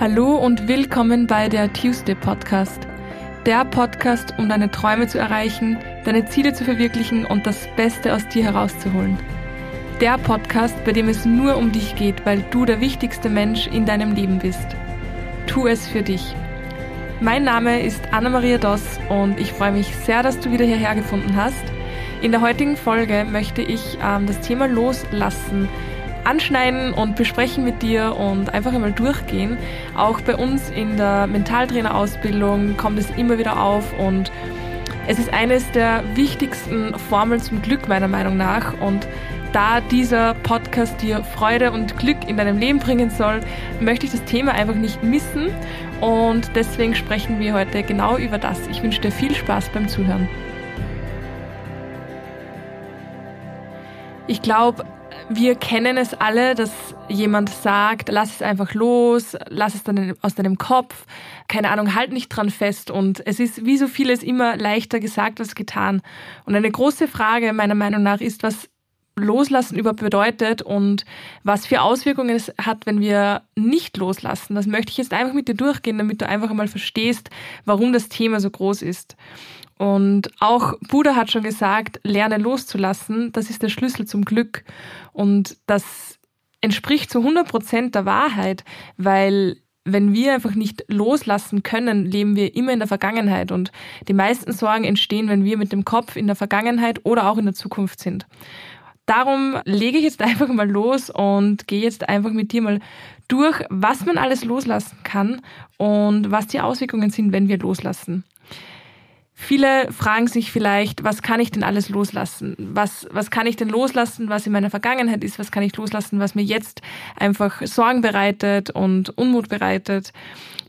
Hallo 0.00 0.34
und 0.34 0.66
willkommen 0.66 1.26
bei 1.26 1.50
der 1.50 1.70
Tuesday 1.70 2.14
Podcast. 2.14 2.88
Der 3.44 3.66
Podcast, 3.66 4.32
um 4.38 4.48
deine 4.48 4.70
Träume 4.70 5.08
zu 5.08 5.18
erreichen, 5.18 5.76
deine 6.06 6.24
Ziele 6.24 6.54
zu 6.54 6.64
verwirklichen 6.64 7.26
und 7.26 7.46
das 7.46 7.68
Beste 7.76 8.14
aus 8.14 8.26
dir 8.26 8.44
herauszuholen. 8.44 9.18
Der 10.00 10.16
Podcast, 10.16 10.82
bei 10.86 10.92
dem 10.92 11.10
es 11.10 11.26
nur 11.26 11.58
um 11.58 11.70
dich 11.70 11.96
geht, 11.96 12.24
weil 12.24 12.42
du 12.50 12.64
der 12.64 12.80
wichtigste 12.80 13.28
Mensch 13.28 13.66
in 13.66 13.84
deinem 13.84 14.14
Leben 14.14 14.38
bist. 14.38 14.74
Tu 15.46 15.66
es 15.66 15.86
für 15.86 16.00
dich. 16.00 16.34
Mein 17.20 17.44
Name 17.44 17.82
ist 17.82 18.00
Anna-Maria 18.10 18.56
Doss 18.56 18.98
und 19.10 19.38
ich 19.38 19.52
freue 19.52 19.72
mich 19.72 19.94
sehr, 20.06 20.22
dass 20.22 20.40
du 20.40 20.50
wieder 20.50 20.64
hierher 20.64 20.94
gefunden 20.94 21.36
hast. 21.36 21.64
In 22.22 22.32
der 22.32 22.40
heutigen 22.40 22.78
Folge 22.78 23.26
möchte 23.30 23.60
ich 23.60 23.98
ähm, 24.02 24.26
das 24.26 24.40
Thema 24.40 24.66
Loslassen 24.66 25.68
anschneiden 26.30 26.92
und 26.94 27.16
besprechen 27.16 27.64
mit 27.64 27.82
dir 27.82 28.16
und 28.16 28.54
einfach 28.54 28.72
einmal 28.72 28.92
durchgehen. 28.92 29.58
Auch 29.96 30.20
bei 30.20 30.36
uns 30.36 30.70
in 30.70 30.96
der 30.96 31.26
Mentaltrainerausbildung 31.26 32.76
kommt 32.76 33.00
es 33.00 33.10
immer 33.16 33.36
wieder 33.36 33.60
auf 33.60 33.84
und 33.98 34.30
es 35.08 35.18
ist 35.18 35.32
eines 35.32 35.68
der 35.72 36.04
wichtigsten 36.14 36.96
Formeln 36.96 37.40
zum 37.40 37.60
Glück 37.62 37.88
meiner 37.88 38.06
Meinung 38.06 38.36
nach 38.36 38.80
und 38.80 39.08
da 39.52 39.80
dieser 39.80 40.34
Podcast 40.34 41.02
dir 41.02 41.24
Freude 41.24 41.72
und 41.72 41.98
Glück 41.98 42.28
in 42.28 42.36
deinem 42.36 42.58
Leben 42.58 42.78
bringen 42.78 43.10
soll, 43.10 43.40
möchte 43.80 44.06
ich 44.06 44.12
das 44.12 44.22
Thema 44.24 44.52
einfach 44.52 44.76
nicht 44.76 45.02
missen 45.02 45.48
und 46.00 46.52
deswegen 46.54 46.94
sprechen 46.94 47.40
wir 47.40 47.54
heute 47.54 47.82
genau 47.82 48.16
über 48.16 48.38
das. 48.38 48.68
Ich 48.68 48.84
wünsche 48.84 49.00
dir 49.00 49.10
viel 49.10 49.34
Spaß 49.34 49.70
beim 49.70 49.88
Zuhören. 49.88 50.28
Ich 54.28 54.42
glaube, 54.42 54.84
wir 55.32 55.54
kennen 55.54 55.96
es 55.96 56.12
alle, 56.12 56.56
dass 56.56 56.72
jemand 57.08 57.50
sagt, 57.50 58.08
lass 58.08 58.34
es 58.34 58.42
einfach 58.42 58.74
los, 58.74 59.36
lass 59.48 59.76
es 59.76 59.84
dann 59.84 60.14
aus 60.22 60.34
deinem 60.34 60.58
Kopf, 60.58 61.06
keine 61.46 61.70
Ahnung, 61.70 61.94
halt 61.94 62.12
nicht 62.12 62.28
dran 62.30 62.50
fest. 62.50 62.90
Und 62.90 63.24
es 63.24 63.38
ist 63.38 63.64
wie 63.64 63.76
so 63.76 63.86
vieles 63.86 64.24
immer 64.24 64.56
leichter 64.56 64.98
gesagt 64.98 65.38
als 65.38 65.54
getan. 65.54 66.02
Und 66.46 66.56
eine 66.56 66.70
große 66.70 67.06
Frage 67.06 67.52
meiner 67.52 67.76
Meinung 67.76 68.02
nach 68.02 68.20
ist, 68.20 68.42
was 68.42 68.68
Loslassen 69.16 69.78
überhaupt 69.78 70.00
bedeutet 70.00 70.62
und 70.62 71.04
was 71.42 71.66
für 71.66 71.82
Auswirkungen 71.82 72.34
es 72.34 72.52
hat, 72.58 72.86
wenn 72.86 73.00
wir 73.00 73.42
nicht 73.54 73.96
loslassen. 73.96 74.54
Das 74.54 74.66
möchte 74.66 74.90
ich 74.90 74.98
jetzt 74.98 75.12
einfach 75.12 75.34
mit 75.34 75.48
dir 75.48 75.54
durchgehen, 75.54 75.98
damit 75.98 76.20
du 76.20 76.28
einfach 76.28 76.50
einmal 76.50 76.68
verstehst, 76.68 77.30
warum 77.64 77.92
das 77.92 78.08
Thema 78.08 78.40
so 78.40 78.50
groß 78.50 78.82
ist. 78.82 79.16
Und 79.78 80.30
auch 80.40 80.74
Buddha 80.88 81.16
hat 81.16 81.30
schon 81.30 81.42
gesagt, 81.42 82.00
lerne 82.02 82.36
loszulassen, 82.36 83.32
das 83.32 83.48
ist 83.48 83.62
der 83.62 83.70
Schlüssel 83.70 84.06
zum 84.06 84.24
Glück. 84.24 84.64
Und 85.12 85.56
das 85.66 86.18
entspricht 86.60 87.10
zu 87.10 87.20
100 87.20 87.48
Prozent 87.48 87.94
der 87.94 88.04
Wahrheit, 88.04 88.64
weil 88.96 89.56
wenn 89.84 90.12
wir 90.12 90.34
einfach 90.34 90.54
nicht 90.54 90.84
loslassen 90.88 91.62
können, 91.62 92.04
leben 92.04 92.36
wir 92.36 92.54
immer 92.54 92.72
in 92.72 92.80
der 92.80 92.88
Vergangenheit. 92.88 93.50
Und 93.50 93.72
die 94.08 94.12
meisten 94.12 94.52
Sorgen 94.52 94.84
entstehen, 94.84 95.28
wenn 95.28 95.44
wir 95.44 95.56
mit 95.56 95.72
dem 95.72 95.84
Kopf 95.84 96.16
in 96.16 96.26
der 96.26 96.36
Vergangenheit 96.36 97.00
oder 97.04 97.30
auch 97.30 97.38
in 97.38 97.46
der 97.46 97.54
Zukunft 97.54 98.00
sind. 98.00 98.26
Darum 99.10 99.56
lege 99.64 99.98
ich 99.98 100.04
jetzt 100.04 100.22
einfach 100.30 100.46
mal 100.46 100.70
los 100.70 101.10
und 101.10 101.66
gehe 101.66 101.82
jetzt 101.82 102.08
einfach 102.08 102.30
mit 102.30 102.52
dir 102.52 102.62
mal 102.62 102.78
durch, 103.26 103.60
was 103.68 104.06
man 104.06 104.18
alles 104.18 104.44
loslassen 104.44 104.96
kann 105.02 105.40
und 105.78 106.30
was 106.30 106.46
die 106.46 106.60
Auswirkungen 106.60 107.10
sind, 107.10 107.32
wenn 107.32 107.48
wir 107.48 107.58
loslassen. 107.58 108.22
Viele 109.42 109.90
fragen 109.90 110.26
sich 110.26 110.52
vielleicht, 110.52 111.02
was 111.02 111.22
kann 111.22 111.40
ich 111.40 111.50
denn 111.50 111.64
alles 111.64 111.88
loslassen? 111.88 112.54
Was, 112.58 113.08
was 113.10 113.30
kann 113.30 113.46
ich 113.46 113.56
denn 113.56 113.70
loslassen, 113.70 114.28
was 114.28 114.46
in 114.46 114.52
meiner 114.52 114.68
Vergangenheit 114.68 115.24
ist? 115.24 115.38
Was 115.38 115.50
kann 115.50 115.62
ich 115.62 115.74
loslassen, 115.76 116.20
was 116.20 116.34
mir 116.34 116.42
jetzt 116.42 116.82
einfach 117.16 117.62
Sorgen 117.62 118.02
bereitet 118.02 118.68
und 118.68 119.16
Unmut 119.16 119.48
bereitet? 119.48 120.12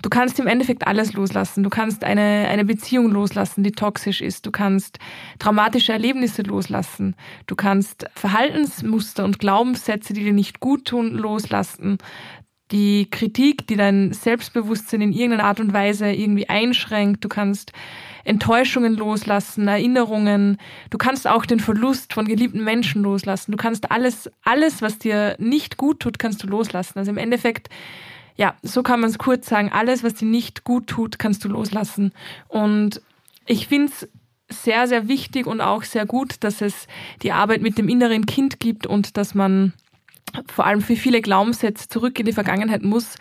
Du 0.02 0.10
kannst 0.10 0.40
im 0.40 0.48
Endeffekt 0.48 0.88
alles 0.88 1.14
loslassen. 1.14 1.64
Du 1.64 1.70
kannst 1.70 2.06
eine, 2.06 2.48
eine 2.48 2.64
Beziehung 2.64 3.12
loslassen, 3.12 3.62
die 3.64 3.74
toxisch 3.74 4.22
ist. 4.22 4.46
Du 4.46 4.52
kannst 4.52 5.00
traumatische 5.38 5.92
Erlebnisse 5.92 6.42
loslassen. 6.42 7.16
Du 7.48 7.56
kannst 7.56 8.06
Verhaltensmuster 8.16 9.26
und 9.26 9.38
Glaubenssätze, 9.38 10.14
die 10.14 10.24
dir 10.24 10.34
nicht 10.34 10.62
gut 10.62 10.86
tun, 10.86 11.12
loslassen 11.12 11.98
die 12.72 13.10
Kritik, 13.10 13.68
die 13.68 13.76
dein 13.76 14.14
Selbstbewusstsein 14.14 15.02
in 15.02 15.12
irgendeiner 15.12 15.46
Art 15.46 15.60
und 15.60 15.74
Weise 15.74 16.12
irgendwie 16.12 16.50
einschränkt. 16.50 17.24
Du 17.24 17.30
kannst 17.30 17.74
Enttäuschungen 18.24 18.96
loslassen, 18.96 19.68
Erinnerungen. 19.68 20.58
Du 20.90 20.98
kannst 20.98 21.28
auch 21.28 21.46
den 21.46 21.60
Verlust 21.60 22.14
von 22.14 22.26
geliebten 22.26 22.64
Menschen 22.64 23.04
loslassen. 23.04 23.52
Du 23.52 23.58
kannst 23.58 23.92
alles, 23.92 24.30
alles, 24.44 24.82
was 24.82 24.98
dir 24.98 25.36
nicht 25.40 25.78
gut 25.78 26.00
tut, 26.00 26.20
kannst 26.20 26.44
du 26.44 26.48
loslassen. 26.48 27.00
Also 27.00 27.12
im 27.12 27.18
Endeffekt, 27.18 27.70
ja, 28.36 28.56
so 28.62 28.84
kann 28.84 29.02
man 29.02 29.10
es 29.10 29.18
kurz 29.18 29.48
sagen, 29.48 29.72
alles, 29.72 30.04
was 30.04 30.16
dir 30.16 30.28
nicht 30.28 30.64
gut 30.64 30.88
tut, 30.88 31.20
kannst 31.20 31.44
du 31.44 31.50
loslassen. 31.50 32.12
Und 32.48 33.02
ich 33.46 33.68
finde 33.68 33.92
es 33.92 34.08
sehr, 34.52 34.88
sehr 34.88 35.08
wichtig 35.08 35.48
und 35.48 35.62
auch 35.62 35.84
sehr 35.84 36.06
gut, 36.06 36.36
dass 36.42 36.62
es 36.62 36.88
die 37.22 37.32
Arbeit 37.32 37.62
mit 37.62 37.78
dem 37.78 37.90
inneren 37.90 38.26
Kind 38.26 38.60
gibt 38.60 38.86
und 38.86 39.18
dass 39.18 39.34
man 39.34 39.74
vor 40.48 40.66
allem 40.66 40.82
für 40.82 40.96
viele 40.96 41.22
Glaubenssätze 41.22 41.88
zurück 41.88 42.20
in 42.20 42.26
die 42.26 42.34
Vergangenheit 42.34 42.84
muss. 42.84 43.18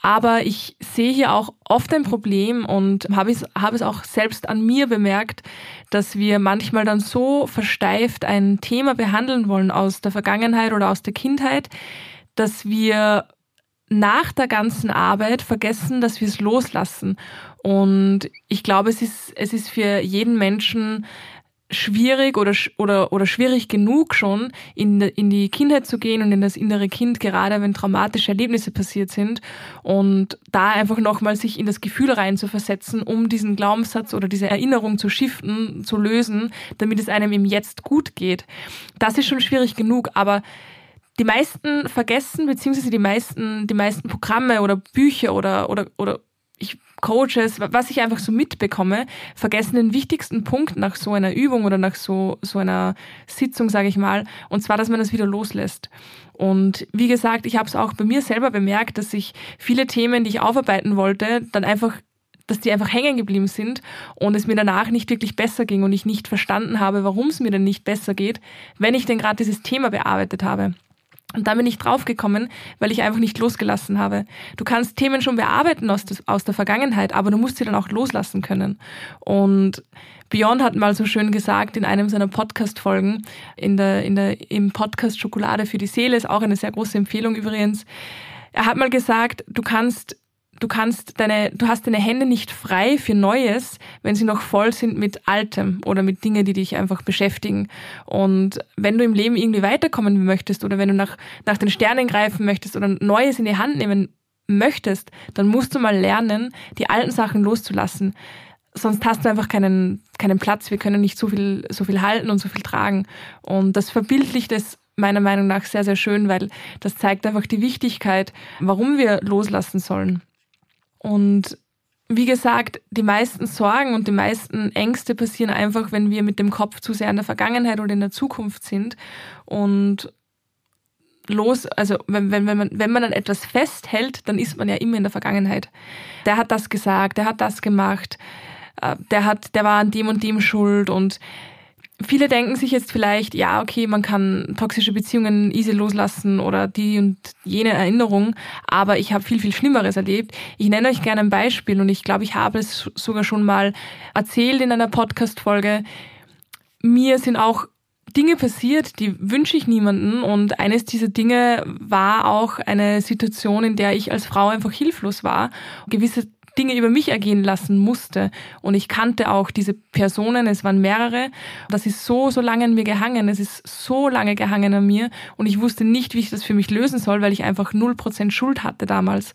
Aber 0.00 0.46
ich 0.46 0.76
sehe 0.80 1.12
hier 1.12 1.32
auch 1.32 1.52
oft 1.68 1.92
ein 1.92 2.04
Problem 2.04 2.64
und 2.64 3.08
habe 3.14 3.32
es, 3.32 3.44
habe 3.56 3.74
es 3.74 3.82
auch 3.82 4.04
selbst 4.04 4.48
an 4.48 4.64
mir 4.64 4.86
bemerkt, 4.86 5.42
dass 5.90 6.16
wir 6.16 6.38
manchmal 6.38 6.84
dann 6.84 7.00
so 7.00 7.48
versteift 7.48 8.24
ein 8.24 8.60
Thema 8.60 8.94
behandeln 8.94 9.48
wollen 9.48 9.72
aus 9.72 10.00
der 10.00 10.12
Vergangenheit 10.12 10.72
oder 10.72 10.90
aus 10.90 11.02
der 11.02 11.14
Kindheit, 11.14 11.68
dass 12.36 12.64
wir 12.64 13.26
nach 13.88 14.32
der 14.32 14.46
ganzen 14.46 14.90
Arbeit 14.90 15.42
vergessen, 15.42 16.00
dass 16.00 16.20
wir 16.20 16.28
es 16.28 16.40
loslassen. 16.40 17.16
Und 17.64 18.30
ich 18.46 18.62
glaube, 18.62 18.90
es 18.90 19.02
ist, 19.02 19.32
es 19.34 19.52
ist 19.52 19.68
für 19.68 19.98
jeden 19.98 20.38
Menschen 20.38 21.06
schwierig 21.70 22.38
oder, 22.38 22.52
oder, 22.78 23.12
oder 23.12 23.26
schwierig 23.26 23.68
genug 23.68 24.14
schon, 24.14 24.52
in, 24.74 25.00
in 25.00 25.28
die 25.28 25.50
Kindheit 25.50 25.86
zu 25.86 25.98
gehen 25.98 26.22
und 26.22 26.32
in 26.32 26.40
das 26.40 26.56
innere 26.56 26.88
Kind, 26.88 27.20
gerade 27.20 27.60
wenn 27.60 27.74
traumatische 27.74 28.32
Erlebnisse 28.32 28.70
passiert 28.70 29.10
sind 29.10 29.40
und 29.82 30.38
da 30.50 30.70
einfach 30.70 30.98
nochmal 30.98 31.36
sich 31.36 31.58
in 31.58 31.66
das 31.66 31.80
Gefühl 31.80 32.10
reinzuversetzen, 32.10 33.02
um 33.02 33.28
diesen 33.28 33.56
Glaubenssatz 33.56 34.14
oder 34.14 34.28
diese 34.28 34.48
Erinnerung 34.48 34.98
zu 34.98 35.08
shiften, 35.08 35.84
zu 35.84 35.98
lösen, 35.98 36.52
damit 36.78 36.98
es 37.00 37.08
einem 37.08 37.32
im 37.32 37.44
Jetzt 37.44 37.82
gut 37.82 38.16
geht. 38.16 38.46
Das 38.98 39.18
ist 39.18 39.26
schon 39.26 39.40
schwierig 39.40 39.76
genug, 39.76 40.10
aber 40.14 40.42
die 41.18 41.24
meisten 41.24 41.88
vergessen, 41.88 42.46
beziehungsweise 42.46 42.90
die 42.90 42.98
meisten, 42.98 43.66
die 43.66 43.74
meisten 43.74 44.08
Programme 44.08 44.62
oder 44.62 44.76
Bücher 44.76 45.34
oder, 45.34 45.68
oder, 45.68 45.86
oder 45.96 46.20
ich 46.58 46.78
Coaches, 47.00 47.60
was 47.60 47.90
ich 47.90 48.00
einfach 48.00 48.18
so 48.18 48.32
mitbekomme, 48.32 49.06
vergessen 49.34 49.76
den 49.76 49.92
wichtigsten 49.92 50.44
Punkt 50.44 50.76
nach 50.76 50.96
so 50.96 51.12
einer 51.12 51.34
Übung 51.34 51.64
oder 51.64 51.78
nach 51.78 51.94
so, 51.94 52.38
so 52.42 52.58
einer 52.58 52.94
Sitzung, 53.26 53.70
sage 53.70 53.88
ich 53.88 53.96
mal, 53.96 54.24
und 54.48 54.62
zwar, 54.62 54.76
dass 54.76 54.88
man 54.88 54.98
das 54.98 55.12
wieder 55.12 55.26
loslässt. 55.26 55.90
Und 56.32 56.86
wie 56.92 57.08
gesagt, 57.08 57.46
ich 57.46 57.56
habe 57.56 57.68
es 57.68 57.76
auch 57.76 57.92
bei 57.94 58.04
mir 58.04 58.22
selber 58.22 58.50
bemerkt, 58.50 58.98
dass 58.98 59.14
ich 59.14 59.32
viele 59.58 59.86
Themen, 59.86 60.24
die 60.24 60.30
ich 60.30 60.40
aufarbeiten 60.40 60.96
wollte, 60.96 61.42
dann 61.52 61.64
einfach 61.64 61.94
dass 62.48 62.60
die 62.60 62.72
einfach 62.72 62.90
hängen 62.90 63.18
geblieben 63.18 63.46
sind 63.46 63.82
und 64.14 64.34
es 64.34 64.46
mir 64.46 64.56
danach 64.56 64.88
nicht 64.88 65.10
wirklich 65.10 65.36
besser 65.36 65.66
ging 65.66 65.82
und 65.82 65.92
ich 65.92 66.06
nicht 66.06 66.28
verstanden 66.28 66.80
habe, 66.80 67.04
warum 67.04 67.28
es 67.28 67.40
mir 67.40 67.50
denn 67.50 67.62
nicht 67.62 67.84
besser 67.84 68.14
geht, 68.14 68.40
wenn 68.78 68.94
ich 68.94 69.04
denn 69.04 69.18
gerade 69.18 69.36
dieses 69.36 69.62
Thema 69.62 69.90
bearbeitet 69.90 70.42
habe. 70.42 70.72
Und 71.34 71.46
da 71.46 71.54
bin 71.54 71.66
ich 71.66 71.76
draufgekommen, 71.76 72.48
weil 72.78 72.90
ich 72.90 73.02
einfach 73.02 73.20
nicht 73.20 73.38
losgelassen 73.38 73.98
habe. 73.98 74.24
Du 74.56 74.64
kannst 74.64 74.96
Themen 74.96 75.20
schon 75.20 75.36
bearbeiten 75.36 75.90
aus, 75.90 76.06
des, 76.06 76.26
aus 76.26 76.44
der 76.44 76.54
Vergangenheit, 76.54 77.12
aber 77.12 77.30
du 77.30 77.36
musst 77.36 77.58
sie 77.58 77.64
dann 77.64 77.74
auch 77.74 77.90
loslassen 77.90 78.40
können. 78.40 78.78
Und 79.20 79.82
Beyond 80.30 80.62
hat 80.62 80.74
mal 80.74 80.94
so 80.94 81.06
schön 81.06 81.30
gesagt 81.30 81.76
in 81.76 81.84
einem 81.84 82.08
seiner 82.08 82.28
Podcast-Folgen, 82.28 83.24
in 83.56 83.76
der, 83.76 84.04
in 84.04 84.14
der, 84.14 84.50
im 84.50 84.72
Podcast 84.72 85.18
Schokolade 85.18 85.66
für 85.66 85.78
die 85.78 85.86
Seele, 85.86 86.16
ist 86.16 86.28
auch 86.28 86.42
eine 86.42 86.56
sehr 86.56 86.72
große 86.72 86.98
Empfehlung 86.98 87.34
übrigens. 87.34 87.84
Er 88.52 88.66
hat 88.66 88.76
mal 88.76 88.90
gesagt, 88.90 89.44
du 89.48 89.62
kannst 89.62 90.16
du 90.60 90.68
kannst 90.68 91.20
deine, 91.20 91.50
du 91.50 91.68
hast 91.68 91.86
deine 91.86 91.98
Hände 91.98 92.26
nicht 92.26 92.50
frei 92.50 92.98
für 92.98 93.14
Neues, 93.14 93.78
wenn 94.02 94.14
sie 94.14 94.24
noch 94.24 94.40
voll 94.40 94.72
sind 94.72 94.98
mit 94.98 95.26
Altem 95.28 95.80
oder 95.84 96.02
mit 96.02 96.24
Dingen, 96.24 96.44
die 96.44 96.52
dich 96.52 96.76
einfach 96.76 97.02
beschäftigen. 97.02 97.68
Und 98.06 98.58
wenn 98.76 98.98
du 98.98 99.04
im 99.04 99.14
Leben 99.14 99.36
irgendwie 99.36 99.62
weiterkommen 99.62 100.24
möchtest 100.24 100.64
oder 100.64 100.78
wenn 100.78 100.88
du 100.88 100.94
nach, 100.94 101.16
nach 101.46 101.58
den 101.58 101.70
Sternen 101.70 102.06
greifen 102.06 102.44
möchtest 102.44 102.76
oder 102.76 102.88
Neues 102.88 103.38
in 103.38 103.44
die 103.44 103.56
Hand 103.56 103.76
nehmen 103.76 104.14
möchtest, 104.46 105.10
dann 105.34 105.48
musst 105.48 105.74
du 105.74 105.78
mal 105.78 105.96
lernen, 105.96 106.52
die 106.78 106.88
alten 106.88 107.10
Sachen 107.10 107.42
loszulassen. 107.42 108.14
Sonst 108.74 109.04
hast 109.04 109.24
du 109.24 109.28
einfach 109.28 109.48
keinen, 109.48 110.02
keinen 110.18 110.38
Platz. 110.38 110.70
Wir 110.70 110.78
können 110.78 111.00
nicht 111.00 111.18
so 111.18 111.28
viel, 111.28 111.64
so 111.70 111.84
viel 111.84 112.00
halten 112.00 112.30
und 112.30 112.38
so 112.38 112.48
viel 112.48 112.62
tragen. 112.62 113.06
Und 113.42 113.76
das 113.76 113.90
verbildlicht 113.90 114.52
es 114.52 114.78
meiner 114.96 115.20
Meinung 115.20 115.46
nach 115.46 115.64
sehr, 115.64 115.84
sehr 115.84 115.96
schön, 115.96 116.28
weil 116.28 116.48
das 116.80 116.96
zeigt 116.96 117.26
einfach 117.26 117.46
die 117.46 117.60
Wichtigkeit, 117.60 118.32
warum 118.60 118.98
wir 118.98 119.20
loslassen 119.22 119.78
sollen. 119.78 120.22
Und 121.08 121.56
wie 122.10 122.26
gesagt, 122.26 122.82
die 122.90 123.02
meisten 123.02 123.46
Sorgen 123.46 123.94
und 123.94 124.06
die 124.06 124.12
meisten 124.12 124.74
Ängste 124.74 125.14
passieren 125.14 125.50
einfach, 125.50 125.90
wenn 125.90 126.10
wir 126.10 126.22
mit 126.22 126.38
dem 126.38 126.50
Kopf 126.50 126.80
zu 126.80 126.92
sehr 126.92 127.08
in 127.08 127.16
der 127.16 127.24
Vergangenheit 127.24 127.80
oder 127.80 127.94
in 127.94 128.00
der 128.00 128.10
Zukunft 128.10 128.62
sind. 128.62 128.94
Und 129.46 130.12
los, 131.28 131.64
also 131.64 131.96
wenn, 132.08 132.30
wenn, 132.30 132.46
wenn, 132.46 132.58
man, 132.58 132.70
wenn 132.72 132.90
man 132.90 133.04
an 133.04 133.12
etwas 133.12 133.46
festhält, 133.46 134.28
dann 134.28 134.38
ist 134.38 134.58
man 134.58 134.68
ja 134.68 134.76
immer 134.76 134.98
in 134.98 135.02
der 135.02 135.10
Vergangenheit. 135.12 135.70
Der 136.26 136.36
hat 136.36 136.50
das 136.50 136.68
gesagt, 136.68 137.16
der 137.16 137.24
hat 137.24 137.40
das 137.40 137.62
gemacht, 137.62 138.18
äh, 138.82 138.96
der 139.10 139.24
hat, 139.24 139.54
der 139.54 139.64
war 139.64 139.80
an 139.80 139.90
dem 139.90 140.08
und 140.08 140.22
dem 140.22 140.42
schuld 140.42 140.90
und 140.90 141.20
viele 142.06 142.28
denken 142.28 142.56
sich 142.56 142.70
jetzt 142.70 142.92
vielleicht, 142.92 143.34
ja, 143.34 143.60
okay, 143.60 143.86
man 143.86 144.02
kann 144.02 144.54
toxische 144.56 144.92
Beziehungen 144.92 145.50
easy 145.50 145.72
loslassen 145.72 146.40
oder 146.40 146.68
die 146.68 146.98
und 146.98 147.18
jene 147.44 147.70
Erinnerung, 147.70 148.34
aber 148.66 148.98
ich 148.98 149.12
habe 149.12 149.24
viel, 149.24 149.40
viel 149.40 149.52
Schlimmeres 149.52 149.96
erlebt. 149.96 150.36
Ich 150.58 150.68
nenne 150.68 150.88
euch 150.88 151.02
gerne 151.02 151.20
ein 151.20 151.30
Beispiel 151.30 151.80
und 151.80 151.88
ich 151.88 152.04
glaube, 152.04 152.24
ich 152.24 152.34
habe 152.34 152.58
es 152.58 152.90
sogar 152.94 153.24
schon 153.24 153.42
mal 153.42 153.72
erzählt 154.14 154.60
in 154.60 154.72
einer 154.72 154.88
Podcast-Folge. 154.88 155.82
Mir 156.82 157.18
sind 157.18 157.36
auch 157.36 157.66
Dinge 158.16 158.36
passiert, 158.36 159.00
die 159.00 159.14
wünsche 159.18 159.56
ich 159.56 159.66
niemanden 159.66 160.22
und 160.22 160.60
eines 160.60 160.84
dieser 160.84 161.08
Dinge 161.08 161.62
war 161.66 162.26
auch 162.26 162.58
eine 162.58 163.02
Situation, 163.02 163.64
in 163.64 163.76
der 163.76 163.94
ich 163.94 164.12
als 164.12 164.24
Frau 164.24 164.48
einfach 164.48 164.72
hilflos 164.72 165.24
war. 165.24 165.50
Gewisse 165.88 166.28
Dinge 166.58 166.76
über 166.76 166.90
mich 166.90 167.08
ergehen 167.08 167.44
lassen 167.44 167.78
musste. 167.78 168.30
Und 168.60 168.74
ich 168.74 168.88
kannte 168.88 169.30
auch 169.30 169.50
diese 169.50 169.74
Personen, 169.74 170.46
es 170.46 170.64
waren 170.64 170.80
mehrere. 170.80 171.30
Das 171.70 171.86
ist 171.86 172.04
so, 172.04 172.30
so 172.30 172.40
lange 172.40 172.64
an 172.64 172.74
mir 172.74 172.84
gehangen. 172.84 173.28
Es 173.28 173.38
ist 173.38 173.66
so 173.66 174.08
lange 174.08 174.34
gehangen 174.34 174.74
an 174.74 174.86
mir. 174.86 175.10
Und 175.36 175.46
ich 175.46 175.60
wusste 175.60 175.84
nicht, 175.84 176.14
wie 176.14 176.20
ich 176.20 176.30
das 176.30 176.44
für 176.44 176.54
mich 176.54 176.70
lösen 176.70 176.98
soll, 176.98 177.22
weil 177.22 177.32
ich 177.32 177.44
einfach 177.44 177.72
0% 177.72 178.30
Schuld 178.30 178.64
hatte 178.64 178.86
damals. 178.86 179.34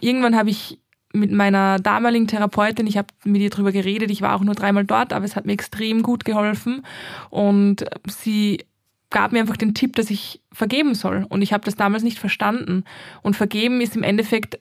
Irgendwann 0.00 0.36
habe 0.36 0.50
ich 0.50 0.80
mit 1.12 1.30
meiner 1.30 1.78
damaligen 1.78 2.26
Therapeutin, 2.26 2.88
ich 2.88 2.98
habe 2.98 3.06
mit 3.22 3.40
ihr 3.40 3.50
drüber 3.50 3.70
geredet, 3.70 4.10
ich 4.10 4.20
war 4.20 4.34
auch 4.34 4.42
nur 4.42 4.56
dreimal 4.56 4.84
dort, 4.84 5.12
aber 5.12 5.24
es 5.24 5.36
hat 5.36 5.46
mir 5.46 5.52
extrem 5.52 6.02
gut 6.02 6.24
geholfen. 6.24 6.82
Und 7.30 7.84
sie 8.08 8.64
gab 9.10 9.30
mir 9.30 9.38
einfach 9.38 9.56
den 9.56 9.74
Tipp, 9.74 9.94
dass 9.94 10.10
ich 10.10 10.42
vergeben 10.52 10.96
soll. 10.96 11.24
Und 11.28 11.42
ich 11.42 11.52
habe 11.52 11.64
das 11.64 11.76
damals 11.76 12.02
nicht 12.02 12.18
verstanden. 12.18 12.82
Und 13.22 13.36
vergeben 13.36 13.80
ist 13.80 13.94
im 13.94 14.02
Endeffekt 14.02 14.58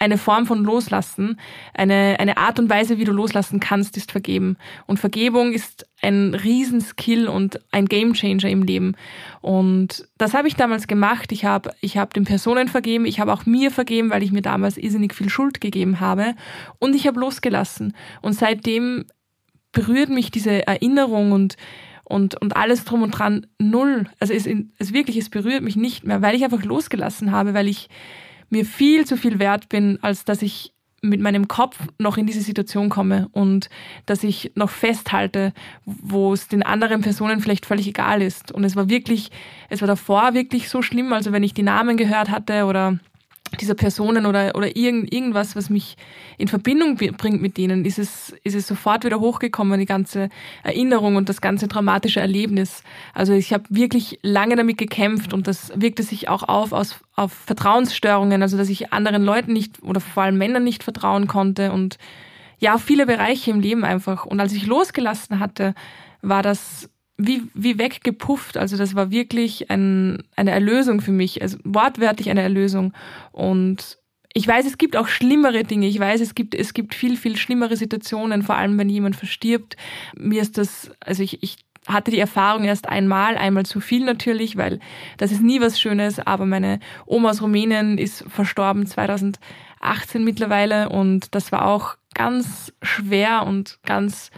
eine 0.00 0.16
Form 0.16 0.46
von 0.46 0.64
Loslassen, 0.64 1.38
eine, 1.74 2.16
eine 2.18 2.38
Art 2.38 2.58
und 2.58 2.70
Weise, 2.70 2.96
wie 2.96 3.04
du 3.04 3.12
loslassen 3.12 3.60
kannst, 3.60 3.98
ist 3.98 4.10
Vergeben. 4.10 4.56
Und 4.86 4.98
Vergebung 4.98 5.52
ist 5.52 5.86
ein 6.00 6.34
Riesenskill 6.34 7.28
und 7.28 7.60
ein 7.70 7.84
Gamechanger 7.84 8.48
im 8.48 8.62
Leben. 8.62 8.96
Und 9.42 10.08
das 10.16 10.32
habe 10.32 10.48
ich 10.48 10.56
damals 10.56 10.86
gemacht. 10.86 11.32
Ich 11.32 11.44
habe 11.44 11.72
ich 11.82 11.98
hab 11.98 12.14
den 12.14 12.24
Personen 12.24 12.68
vergeben, 12.68 13.04
ich 13.04 13.20
habe 13.20 13.32
auch 13.32 13.44
mir 13.44 13.70
vergeben, 13.70 14.08
weil 14.08 14.22
ich 14.22 14.32
mir 14.32 14.40
damals 14.40 14.78
irrsinnig 14.78 15.14
viel 15.14 15.28
Schuld 15.28 15.60
gegeben 15.60 16.00
habe. 16.00 16.34
Und 16.78 16.96
ich 16.96 17.06
habe 17.06 17.20
losgelassen. 17.20 17.94
Und 18.22 18.32
seitdem 18.32 19.04
berührt 19.72 20.08
mich 20.08 20.30
diese 20.30 20.66
Erinnerung 20.66 21.32
und 21.32 21.56
und, 22.04 22.40
und 22.42 22.56
alles 22.56 22.84
drum 22.84 23.02
und 23.02 23.12
dran 23.12 23.46
null. 23.60 24.06
Also 24.18 24.34
es, 24.34 24.48
es 24.78 24.92
wirklich, 24.92 25.16
es 25.16 25.30
berührt 25.30 25.62
mich 25.62 25.76
nicht 25.76 26.02
mehr, 26.02 26.20
weil 26.20 26.34
ich 26.34 26.42
einfach 26.42 26.64
losgelassen 26.64 27.30
habe, 27.30 27.54
weil 27.54 27.68
ich 27.68 27.88
mir 28.50 28.64
viel 28.64 29.06
zu 29.06 29.16
viel 29.16 29.38
wert 29.38 29.68
bin, 29.68 29.98
als 30.02 30.24
dass 30.24 30.42
ich 30.42 30.72
mit 31.02 31.20
meinem 31.20 31.48
Kopf 31.48 31.78
noch 31.98 32.18
in 32.18 32.26
diese 32.26 32.42
Situation 32.42 32.90
komme 32.90 33.28
und 33.32 33.70
dass 34.06 34.22
ich 34.22 34.52
noch 34.54 34.70
festhalte, 34.70 35.52
wo 35.86 36.32
es 36.32 36.48
den 36.48 36.62
anderen 36.62 37.00
Personen 37.00 37.40
vielleicht 37.40 37.64
völlig 37.64 37.86
egal 37.86 38.20
ist. 38.20 38.52
Und 38.52 38.64
es 38.64 38.76
war 38.76 38.90
wirklich, 38.90 39.30
es 39.70 39.80
war 39.80 39.88
davor 39.88 40.34
wirklich 40.34 40.68
so 40.68 40.82
schlimm, 40.82 41.12
also 41.12 41.32
wenn 41.32 41.42
ich 41.42 41.54
die 41.54 41.62
Namen 41.62 41.96
gehört 41.96 42.30
hatte 42.30 42.66
oder 42.66 42.98
dieser 43.58 43.74
Personen 43.74 44.26
oder, 44.26 44.54
oder 44.54 44.76
irgend, 44.76 45.12
irgendwas, 45.12 45.56
was 45.56 45.70
mich 45.70 45.96
in 46.38 46.48
Verbindung 46.48 46.96
bringt 46.96 47.42
mit 47.42 47.56
denen, 47.56 47.84
ist 47.84 47.98
es, 47.98 48.34
ist 48.44 48.54
es 48.54 48.66
sofort 48.66 49.04
wieder 49.04 49.20
hochgekommen, 49.20 49.80
die 49.80 49.86
ganze 49.86 50.28
Erinnerung 50.62 51.16
und 51.16 51.28
das 51.28 51.40
ganze 51.40 51.68
dramatische 51.68 52.20
Erlebnis. 52.20 52.82
Also 53.14 53.32
ich 53.32 53.52
habe 53.52 53.64
wirklich 53.70 54.18
lange 54.22 54.56
damit 54.56 54.78
gekämpft 54.78 55.32
und 55.32 55.46
das 55.46 55.72
wirkte 55.74 56.02
sich 56.02 56.28
auch 56.28 56.42
auf 56.42 56.72
aus, 56.72 57.00
auf 57.16 57.32
Vertrauensstörungen, 57.32 58.42
also 58.42 58.56
dass 58.56 58.68
ich 58.68 58.92
anderen 58.92 59.24
Leuten 59.24 59.52
nicht 59.52 59.82
oder 59.82 60.00
vor 60.00 60.24
allem 60.24 60.38
Männern 60.38 60.64
nicht 60.64 60.82
vertrauen 60.82 61.26
konnte 61.26 61.72
und 61.72 61.98
ja, 62.58 62.76
viele 62.76 63.06
Bereiche 63.06 63.50
im 63.50 63.60
Leben 63.60 63.84
einfach. 63.84 64.26
Und 64.26 64.38
als 64.38 64.52
ich 64.52 64.66
losgelassen 64.66 65.40
hatte, 65.40 65.74
war 66.20 66.42
das 66.42 66.89
wie, 67.20 67.42
wie 67.54 67.78
weggepufft. 67.78 68.56
Also 68.56 68.76
das 68.76 68.94
war 68.94 69.10
wirklich 69.10 69.70
ein, 69.70 70.22
eine 70.36 70.50
Erlösung 70.50 71.00
für 71.00 71.12
mich, 71.12 71.42
also 71.42 71.58
wortwörtlich 71.64 72.30
eine 72.30 72.42
Erlösung. 72.42 72.92
Und 73.32 73.98
ich 74.32 74.46
weiß, 74.46 74.66
es 74.66 74.78
gibt 74.78 74.96
auch 74.96 75.08
schlimmere 75.08 75.64
Dinge. 75.64 75.86
Ich 75.86 75.98
weiß, 75.98 76.20
es 76.20 76.34
gibt, 76.34 76.54
es 76.54 76.72
gibt 76.72 76.94
viel, 76.94 77.16
viel 77.16 77.36
schlimmere 77.36 77.76
Situationen, 77.76 78.42
vor 78.42 78.56
allem 78.56 78.78
wenn 78.78 78.88
jemand 78.88 79.16
verstirbt. 79.16 79.76
Mir 80.16 80.40
ist 80.40 80.56
das, 80.56 80.90
also 81.00 81.22
ich, 81.22 81.42
ich 81.42 81.58
hatte 81.86 82.10
die 82.10 82.18
Erfahrung 82.18 82.64
erst 82.64 82.88
einmal, 82.88 83.36
einmal 83.36 83.66
zu 83.66 83.80
viel 83.80 84.04
natürlich, 84.04 84.56
weil 84.56 84.80
das 85.16 85.32
ist 85.32 85.42
nie 85.42 85.60
was 85.60 85.80
Schönes, 85.80 86.20
aber 86.20 86.46
meine 86.46 86.78
Oma 87.06 87.30
aus 87.30 87.42
Rumänien 87.42 87.98
ist 87.98 88.24
verstorben 88.28 88.86
2018 88.86 90.22
mittlerweile 90.22 90.88
und 90.90 91.34
das 91.34 91.52
war 91.52 91.66
auch 91.66 91.96
ganz 92.14 92.72
schwer 92.82 93.44
und 93.46 93.78
ganz 93.84 94.30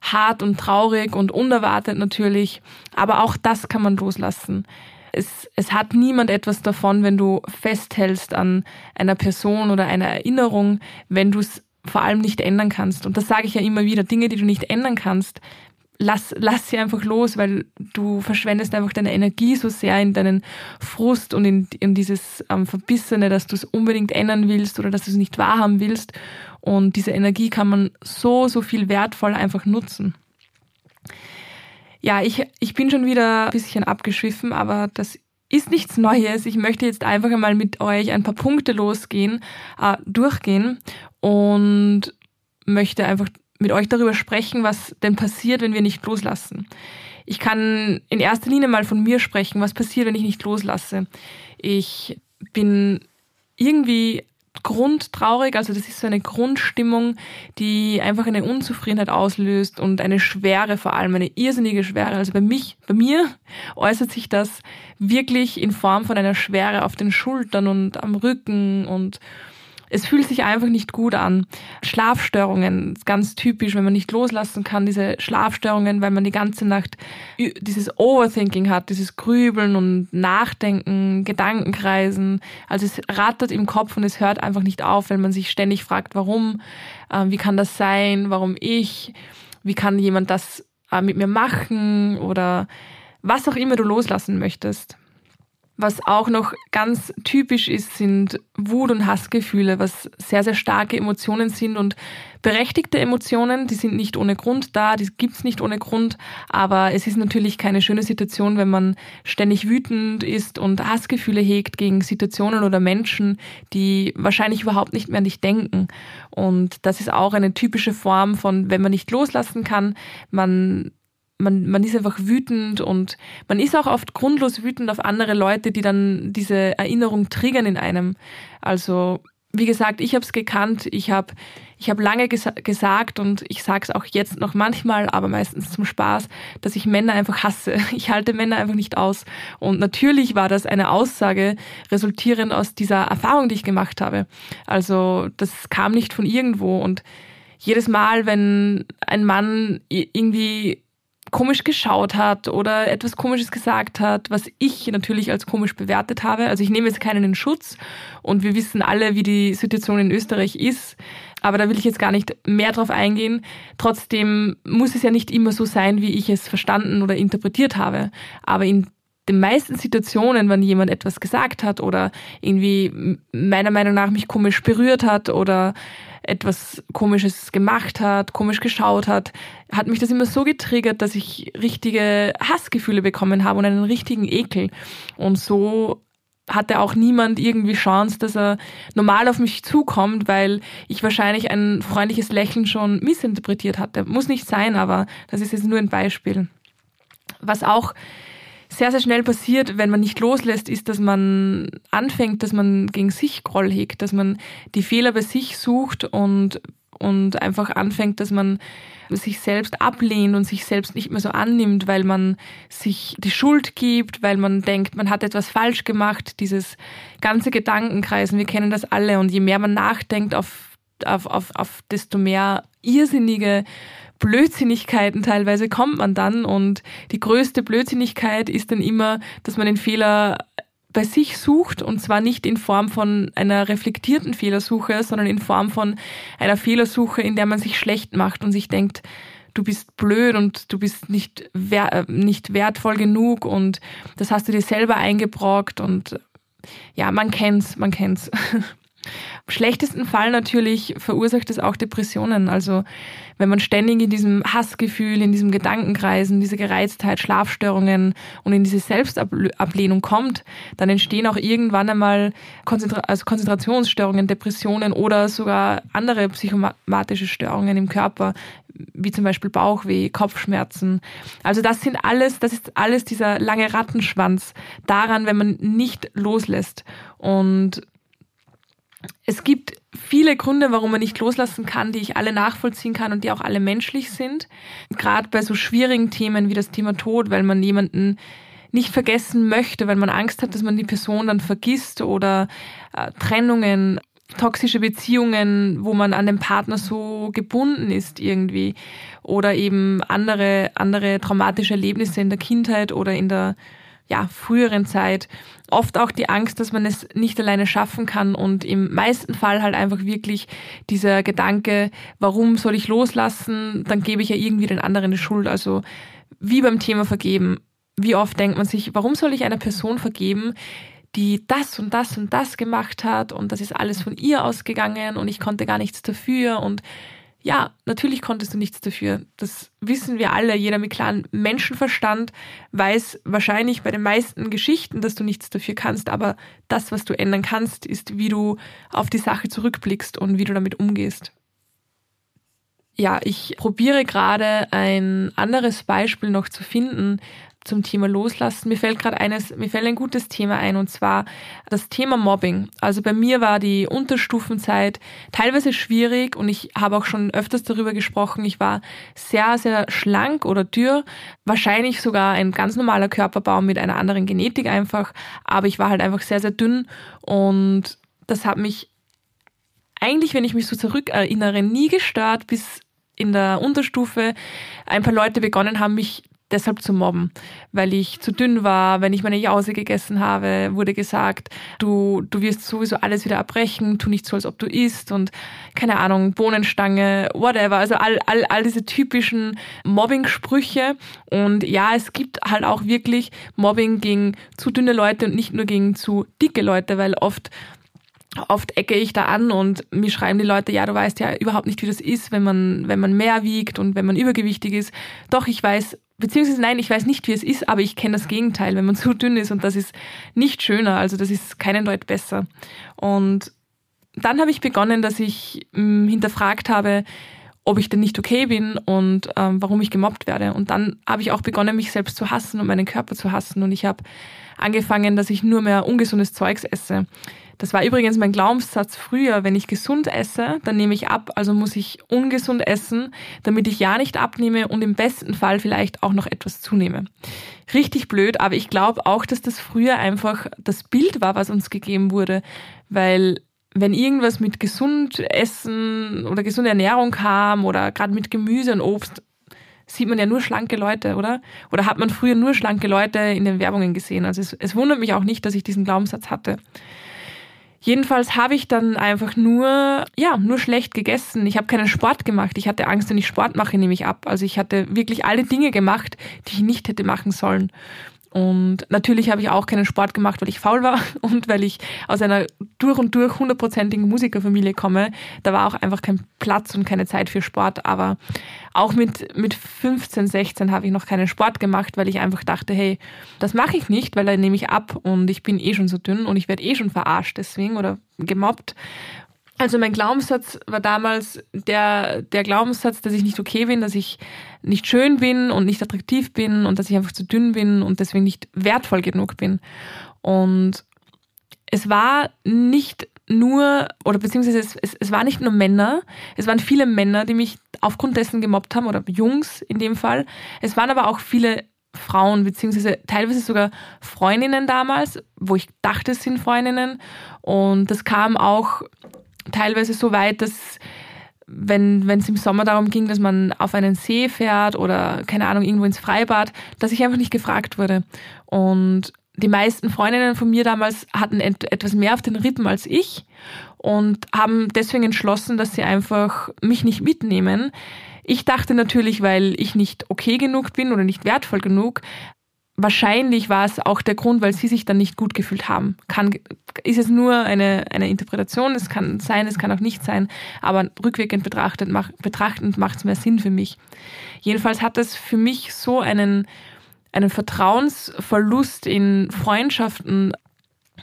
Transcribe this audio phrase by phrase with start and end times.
[0.00, 2.62] hart und traurig und unerwartet natürlich,
[2.94, 4.66] aber auch das kann man loslassen.
[5.12, 8.64] Es, es hat niemand etwas davon, wenn du festhältst an
[8.94, 13.06] einer Person oder einer Erinnerung, wenn du es vor allem nicht ändern kannst.
[13.06, 15.40] Und das sage ich ja immer wieder, Dinge, die du nicht ändern kannst,
[16.00, 20.42] lass, lass sie einfach los, weil du verschwendest einfach deine Energie so sehr in deinen
[20.80, 25.04] Frust und in, in dieses ähm, Verbissene, dass du es unbedingt ändern willst oder dass
[25.04, 26.12] du es nicht wahrhaben willst.
[26.60, 30.14] Und diese Energie kann man so, so viel wertvoll einfach nutzen.
[32.00, 35.18] Ja, ich, ich bin schon wieder ein bisschen abgeschwiffen, aber das
[35.50, 36.46] ist nichts Neues.
[36.46, 39.42] Ich möchte jetzt einfach einmal mit euch ein paar Punkte losgehen,
[39.80, 40.78] äh, durchgehen
[41.20, 42.14] und
[42.64, 43.28] möchte einfach
[43.58, 46.66] mit euch darüber sprechen, was denn passiert, wenn wir nicht loslassen.
[47.26, 51.06] Ich kann in erster Linie mal von mir sprechen, was passiert, wenn ich nicht loslasse.
[51.58, 52.18] Ich
[52.52, 53.00] bin
[53.56, 54.24] irgendwie
[54.62, 57.16] grundtraurig, also das ist so eine Grundstimmung,
[57.58, 62.16] die einfach eine Unzufriedenheit auslöst und eine Schwere vor allem, eine irrsinnige Schwere.
[62.16, 63.26] Also bei mich, bei mir
[63.76, 64.60] äußert sich das
[64.98, 69.20] wirklich in Form von einer Schwere auf den Schultern und am Rücken und
[69.90, 71.46] es fühlt sich einfach nicht gut an.
[71.82, 76.96] Schlafstörungen, ganz typisch, wenn man nicht loslassen kann, diese Schlafstörungen, weil man die ganze Nacht
[77.38, 82.40] dieses Overthinking hat, dieses Grübeln und Nachdenken, Gedankenkreisen.
[82.68, 85.84] Also es rattert im Kopf und es hört einfach nicht auf, wenn man sich ständig
[85.84, 86.62] fragt, warum,
[87.10, 89.12] äh, wie kann das sein, warum ich,
[89.64, 92.68] wie kann jemand das äh, mit mir machen oder
[93.22, 94.96] was auch immer du loslassen möchtest.
[95.82, 101.48] Was auch noch ganz typisch ist, sind Wut- und Hassgefühle, was sehr, sehr starke Emotionen
[101.48, 101.96] sind und
[102.42, 106.18] berechtigte Emotionen, die sind nicht ohne Grund da, die gibt's nicht ohne Grund,
[106.50, 108.94] aber es ist natürlich keine schöne Situation, wenn man
[109.24, 113.38] ständig wütend ist und Hassgefühle hegt gegen Situationen oder Menschen,
[113.72, 115.88] die wahrscheinlich überhaupt nicht mehr an dich denken.
[116.30, 119.94] Und das ist auch eine typische Form von, wenn man nicht loslassen kann,
[120.30, 120.92] man
[121.40, 123.16] man, man ist einfach wütend und
[123.48, 127.76] man ist auch oft grundlos wütend auf andere Leute, die dann diese Erinnerung triggern in
[127.76, 128.16] einem.
[128.60, 129.20] Also
[129.52, 131.34] wie gesagt, ich habe es gekannt, ich habe
[131.76, 135.72] ich hab lange gesa gesagt und ich sage es auch jetzt noch manchmal, aber meistens
[135.72, 136.28] zum Spaß,
[136.60, 137.76] dass ich Männer einfach hasse.
[137.92, 139.24] Ich halte Männer einfach nicht aus.
[139.58, 141.56] Und natürlich war das eine Aussage
[141.90, 144.26] resultierend aus dieser Erfahrung, die ich gemacht habe.
[144.66, 147.02] Also das kam nicht von irgendwo und
[147.58, 150.82] jedes Mal, wenn ein Mann irgendwie
[151.30, 156.46] komisch geschaut hat oder etwas Komisches gesagt hat, was ich natürlich als komisch bewertet habe.
[156.46, 157.76] Also ich nehme jetzt keinen in Schutz
[158.22, 160.96] und wir wissen alle, wie die Situation in Österreich ist.
[161.42, 163.44] Aber da will ich jetzt gar nicht mehr drauf eingehen.
[163.78, 168.10] Trotzdem muss es ja nicht immer so sein, wie ich es verstanden oder interpretiert habe.
[168.42, 168.88] Aber in
[169.28, 172.10] den meisten Situationen, wenn jemand etwas gesagt hat oder
[172.40, 175.74] irgendwie meiner Meinung nach mich komisch berührt hat oder
[176.22, 179.32] etwas Komisches gemacht hat, komisch geschaut hat,
[179.72, 184.26] hat mich das immer so getriggert, dass ich richtige Hassgefühle bekommen habe und einen richtigen
[184.26, 184.70] Ekel.
[185.16, 186.02] Und so
[186.48, 188.58] hatte auch niemand irgendwie Chance, dass er
[188.94, 194.04] normal auf mich zukommt, weil ich wahrscheinlich ein freundliches Lächeln schon missinterpretiert hatte.
[194.04, 196.48] Muss nicht sein, aber das ist jetzt nur ein Beispiel.
[197.40, 197.94] Was auch
[198.70, 203.10] sehr, sehr schnell passiert, wenn man nicht loslässt, ist, dass man anfängt, dass man gegen
[203.10, 204.38] sich Groll hegt, dass man
[204.74, 206.60] die Fehler bei sich sucht und,
[206.98, 208.58] und einfach anfängt, dass man
[209.16, 212.36] sich selbst ablehnt und sich selbst nicht mehr so annimmt, weil man
[212.68, 216.76] sich die Schuld gibt, weil man denkt, man hat etwas falsch gemacht, dieses
[217.20, 219.18] ganze Gedankenkreisen, wir kennen das alle.
[219.18, 223.64] Und je mehr man nachdenkt auf, auf, auf, auf desto mehr irrsinnige
[224.20, 229.78] Blödsinnigkeiten teilweise kommt man dann und die größte Blödsinnigkeit ist dann immer, dass man den
[229.78, 230.38] Fehler
[230.92, 235.70] bei sich sucht und zwar nicht in Form von einer reflektierten Fehlersuche, sondern in Form
[235.70, 235.96] von
[236.38, 239.02] einer Fehlersuche, in der man sich schlecht macht und sich denkt,
[239.54, 243.80] du bist blöd und du bist nicht, wer nicht wertvoll genug und
[244.16, 246.20] das hast du dir selber eingebrockt und
[246.94, 248.30] ja, man kennt's, man kennt's.
[249.46, 252.48] Im schlechtesten Fall natürlich verursacht es auch Depressionen.
[252.48, 252.84] Also
[253.38, 258.14] wenn man ständig in diesem Hassgefühl, in diesem Gedankenkreisen, diese Gereiztheit, Schlafstörungen
[258.44, 260.44] und in diese Selbstablehnung kommt,
[260.76, 262.32] dann entstehen auch irgendwann einmal
[262.66, 268.34] Konzentra also Konzentrationsstörungen, Depressionen oder sogar andere psychomatische Störungen im Körper,
[268.92, 271.00] wie zum Beispiel Bauchweh, Kopfschmerzen.
[271.42, 274.52] Also das sind alles, das ist alles dieser lange Rattenschwanz
[274.86, 276.84] daran, wenn man nicht loslässt.
[277.18, 277.82] Und
[279.26, 283.24] es gibt viele Gründe, warum man nicht loslassen kann, die ich alle nachvollziehen kann und
[283.24, 284.48] die auch alle menschlich sind.
[284.96, 288.18] Gerade bei so schwierigen Themen wie das Thema Tod, weil man jemanden
[288.72, 292.48] nicht vergessen möchte, weil man Angst hat, dass man die Person dann vergisst oder
[292.96, 294.00] äh, Trennungen,
[294.36, 298.74] toxische Beziehungen, wo man an den Partner so gebunden ist irgendwie
[299.22, 303.56] oder eben andere andere traumatische Erlebnisse in der Kindheit oder in der
[304.08, 305.28] ja, früheren Zeit
[305.72, 309.62] oft auch die Angst, dass man es nicht alleine schaffen kann und im meisten Fall
[309.62, 310.48] halt einfach wirklich
[310.88, 315.46] dieser Gedanke, warum soll ich loslassen, dann gebe ich ja irgendwie den anderen die Schuld.
[315.46, 315.82] Also
[316.38, 317.58] wie beim Thema Vergeben.
[317.96, 320.54] Wie oft denkt man sich, warum soll ich einer Person vergeben,
[321.16, 325.16] die das und das und das gemacht hat und das ist alles von ihr ausgegangen
[325.16, 326.82] und ich konnte gar nichts dafür und
[327.42, 329.22] ja, natürlich konntest du nichts dafür.
[329.36, 330.54] Das wissen wir alle.
[330.56, 332.32] Jeder mit klarem Menschenverstand
[332.72, 336.10] weiß wahrscheinlich bei den meisten Geschichten, dass du nichts dafür kannst.
[336.10, 336.36] Aber
[336.68, 338.56] das, was du ändern kannst, ist, wie du
[338.90, 341.32] auf die Sache zurückblickst und wie du damit umgehst.
[342.94, 347.20] Ja, ich probiere gerade ein anderes Beispiel noch zu finden,
[347.64, 348.68] zum Thema Loslassen.
[348.68, 351.24] Mir fällt gerade eines, mir fällt ein gutes Thema ein und zwar
[351.68, 352.68] das Thema Mobbing.
[352.80, 354.98] Also bei mir war die Unterstufenzeit
[355.30, 358.44] teilweise schwierig und ich habe auch schon öfters darüber gesprochen.
[358.44, 358.80] Ich war
[359.14, 361.04] sehr, sehr schlank oder dürr,
[361.44, 365.12] wahrscheinlich sogar ein ganz normaler Körperbau mit einer anderen Genetik einfach,
[365.44, 366.88] aber ich war halt einfach sehr, sehr dünn
[367.20, 368.90] und das hat mich
[370.00, 372.80] eigentlich, wenn ich mich so zurückerinnere, nie gestört, bis
[373.16, 374.32] in der Unterstufe
[374.86, 377.30] ein paar Leute begonnen haben, mich deshalb zu mobben,
[377.72, 379.00] weil ich zu dünn war.
[379.00, 383.98] Wenn ich meine Jause gegessen habe, wurde gesagt, du, du wirst sowieso alles wieder abbrechen,
[383.98, 385.30] tu nicht so, als ob du isst und
[385.74, 387.76] keine Ahnung, Bohnenstange, whatever.
[387.76, 390.96] Also all, all, all diese typischen Mobbing-Sprüche.
[391.30, 395.64] Und ja, es gibt halt auch wirklich Mobbing gegen zu dünne Leute und nicht nur
[395.64, 397.50] gegen zu dicke Leute, weil oft
[398.48, 401.66] oft ecke ich da an und mir schreiben die Leute, ja, du weißt ja überhaupt
[401.66, 404.92] nicht, wie das ist, wenn man, wenn man mehr wiegt und wenn man übergewichtig ist.
[405.30, 408.28] Doch, ich weiß beziehungsweise nein, ich weiß nicht, wie es ist, aber ich kenne das
[408.28, 409.92] Gegenteil, wenn man zu dünn ist und das ist
[410.34, 412.46] nicht schöner, also das ist keinen Deut besser.
[412.96, 413.52] Und
[414.14, 417.04] dann habe ich begonnen, dass ich hm, hinterfragt habe,
[417.64, 420.54] ob ich denn nicht okay bin und ähm, warum ich gemobbt werde.
[420.54, 423.62] Und dann habe ich auch begonnen, mich selbst zu hassen und meinen Körper zu hassen.
[423.62, 424.02] Und ich habe
[424.56, 427.06] angefangen, dass ich nur mehr ungesundes Zeugs esse.
[427.60, 431.52] Das war übrigens mein Glaubenssatz früher, wenn ich gesund esse, dann nehme ich ab, also
[431.52, 436.14] muss ich ungesund essen, damit ich ja nicht abnehme und im besten Fall vielleicht auch
[436.14, 437.04] noch etwas zunehme.
[437.74, 441.68] Richtig blöd, aber ich glaube auch, dass das früher einfach das Bild war, was uns
[441.68, 442.40] gegeben wurde,
[442.88, 443.42] weil
[443.74, 449.22] wenn irgendwas mit gesund essen oder gesunde Ernährung kam oder gerade mit Gemüse und Obst,
[449.84, 451.42] sieht man ja nur schlanke Leute, oder?
[451.72, 454.24] Oder hat man früher nur schlanke Leute in den Werbungen gesehen?
[454.24, 456.56] Also es, es wundert mich auch nicht, dass ich diesen Glaubenssatz hatte.
[457.82, 461.46] Jedenfalls habe ich dann einfach nur, ja, nur schlecht gegessen.
[461.46, 462.58] Ich habe keinen Sport gemacht.
[462.58, 464.26] Ich hatte Angst, wenn ich Sport mache, nehme ich ab.
[464.26, 467.72] Also ich hatte wirklich alle Dinge gemacht, die ich nicht hätte machen sollen.
[468.32, 471.78] Und natürlich habe ich auch keinen Sport gemacht, weil ich faul war und weil ich
[472.06, 472.46] aus einer
[472.78, 475.10] durch und durch hundertprozentigen Musikerfamilie komme.
[475.42, 477.84] Da war auch einfach kein Platz und keine Zeit für Sport.
[477.86, 478.16] Aber
[478.72, 482.72] auch mit, mit 15, 16 habe ich noch keinen Sport gemacht, weil ich einfach dachte,
[482.72, 482.98] hey,
[483.40, 485.98] das mache ich nicht, weil dann nehme ich ab und ich bin eh schon so
[485.98, 488.76] dünn und ich werde eh schon verarscht deswegen oder gemobbt.
[489.60, 494.18] Also mein Glaubenssatz war damals der, der Glaubenssatz, dass ich nicht okay bin, dass ich
[494.62, 498.00] nicht schön bin und nicht attraktiv bin und dass ich einfach zu dünn bin und
[498.00, 499.60] deswegen nicht wertvoll genug bin.
[500.22, 500.82] Und
[501.70, 506.00] es war nicht nur, oder beziehungsweise es, es, es war nicht nur Männer,
[506.38, 510.24] es waren viele Männer, die mich aufgrund dessen gemobbt haben, oder Jungs in dem Fall.
[510.62, 516.22] Es waren aber auch viele Frauen, beziehungsweise teilweise sogar Freundinnen damals, wo ich dachte, es
[516.22, 516.98] sind Freundinnen.
[517.42, 518.80] Und das kam auch
[519.52, 520.78] teilweise so weit, dass
[521.52, 525.64] wenn es im Sommer darum ging, dass man auf einen See fährt oder keine Ahnung
[525.64, 528.04] irgendwo ins Freibad, dass ich einfach nicht gefragt wurde.
[528.46, 532.86] Und die meisten Freundinnen von mir damals hatten et etwas mehr auf den Rippen als
[532.86, 533.24] ich
[533.78, 537.72] und haben deswegen entschlossen, dass sie einfach mich nicht mitnehmen.
[538.22, 542.02] Ich dachte natürlich, weil ich nicht okay genug bin oder nicht wertvoll genug,
[542.82, 545.96] wahrscheinlich war es auch der Grund, weil sie sich dann nicht gut gefühlt haben.
[546.08, 546.30] Kann,
[546.84, 550.28] ist es nur eine, eine Interpretation, es kann sein, es kann auch nicht sein,
[550.60, 553.78] aber rückwirkend betrachtet, mach, betrachtend macht es mehr Sinn für mich.
[554.40, 556.46] Jedenfalls hat es für mich so einen,
[557.12, 560.32] einen Vertrauensverlust in Freundschaften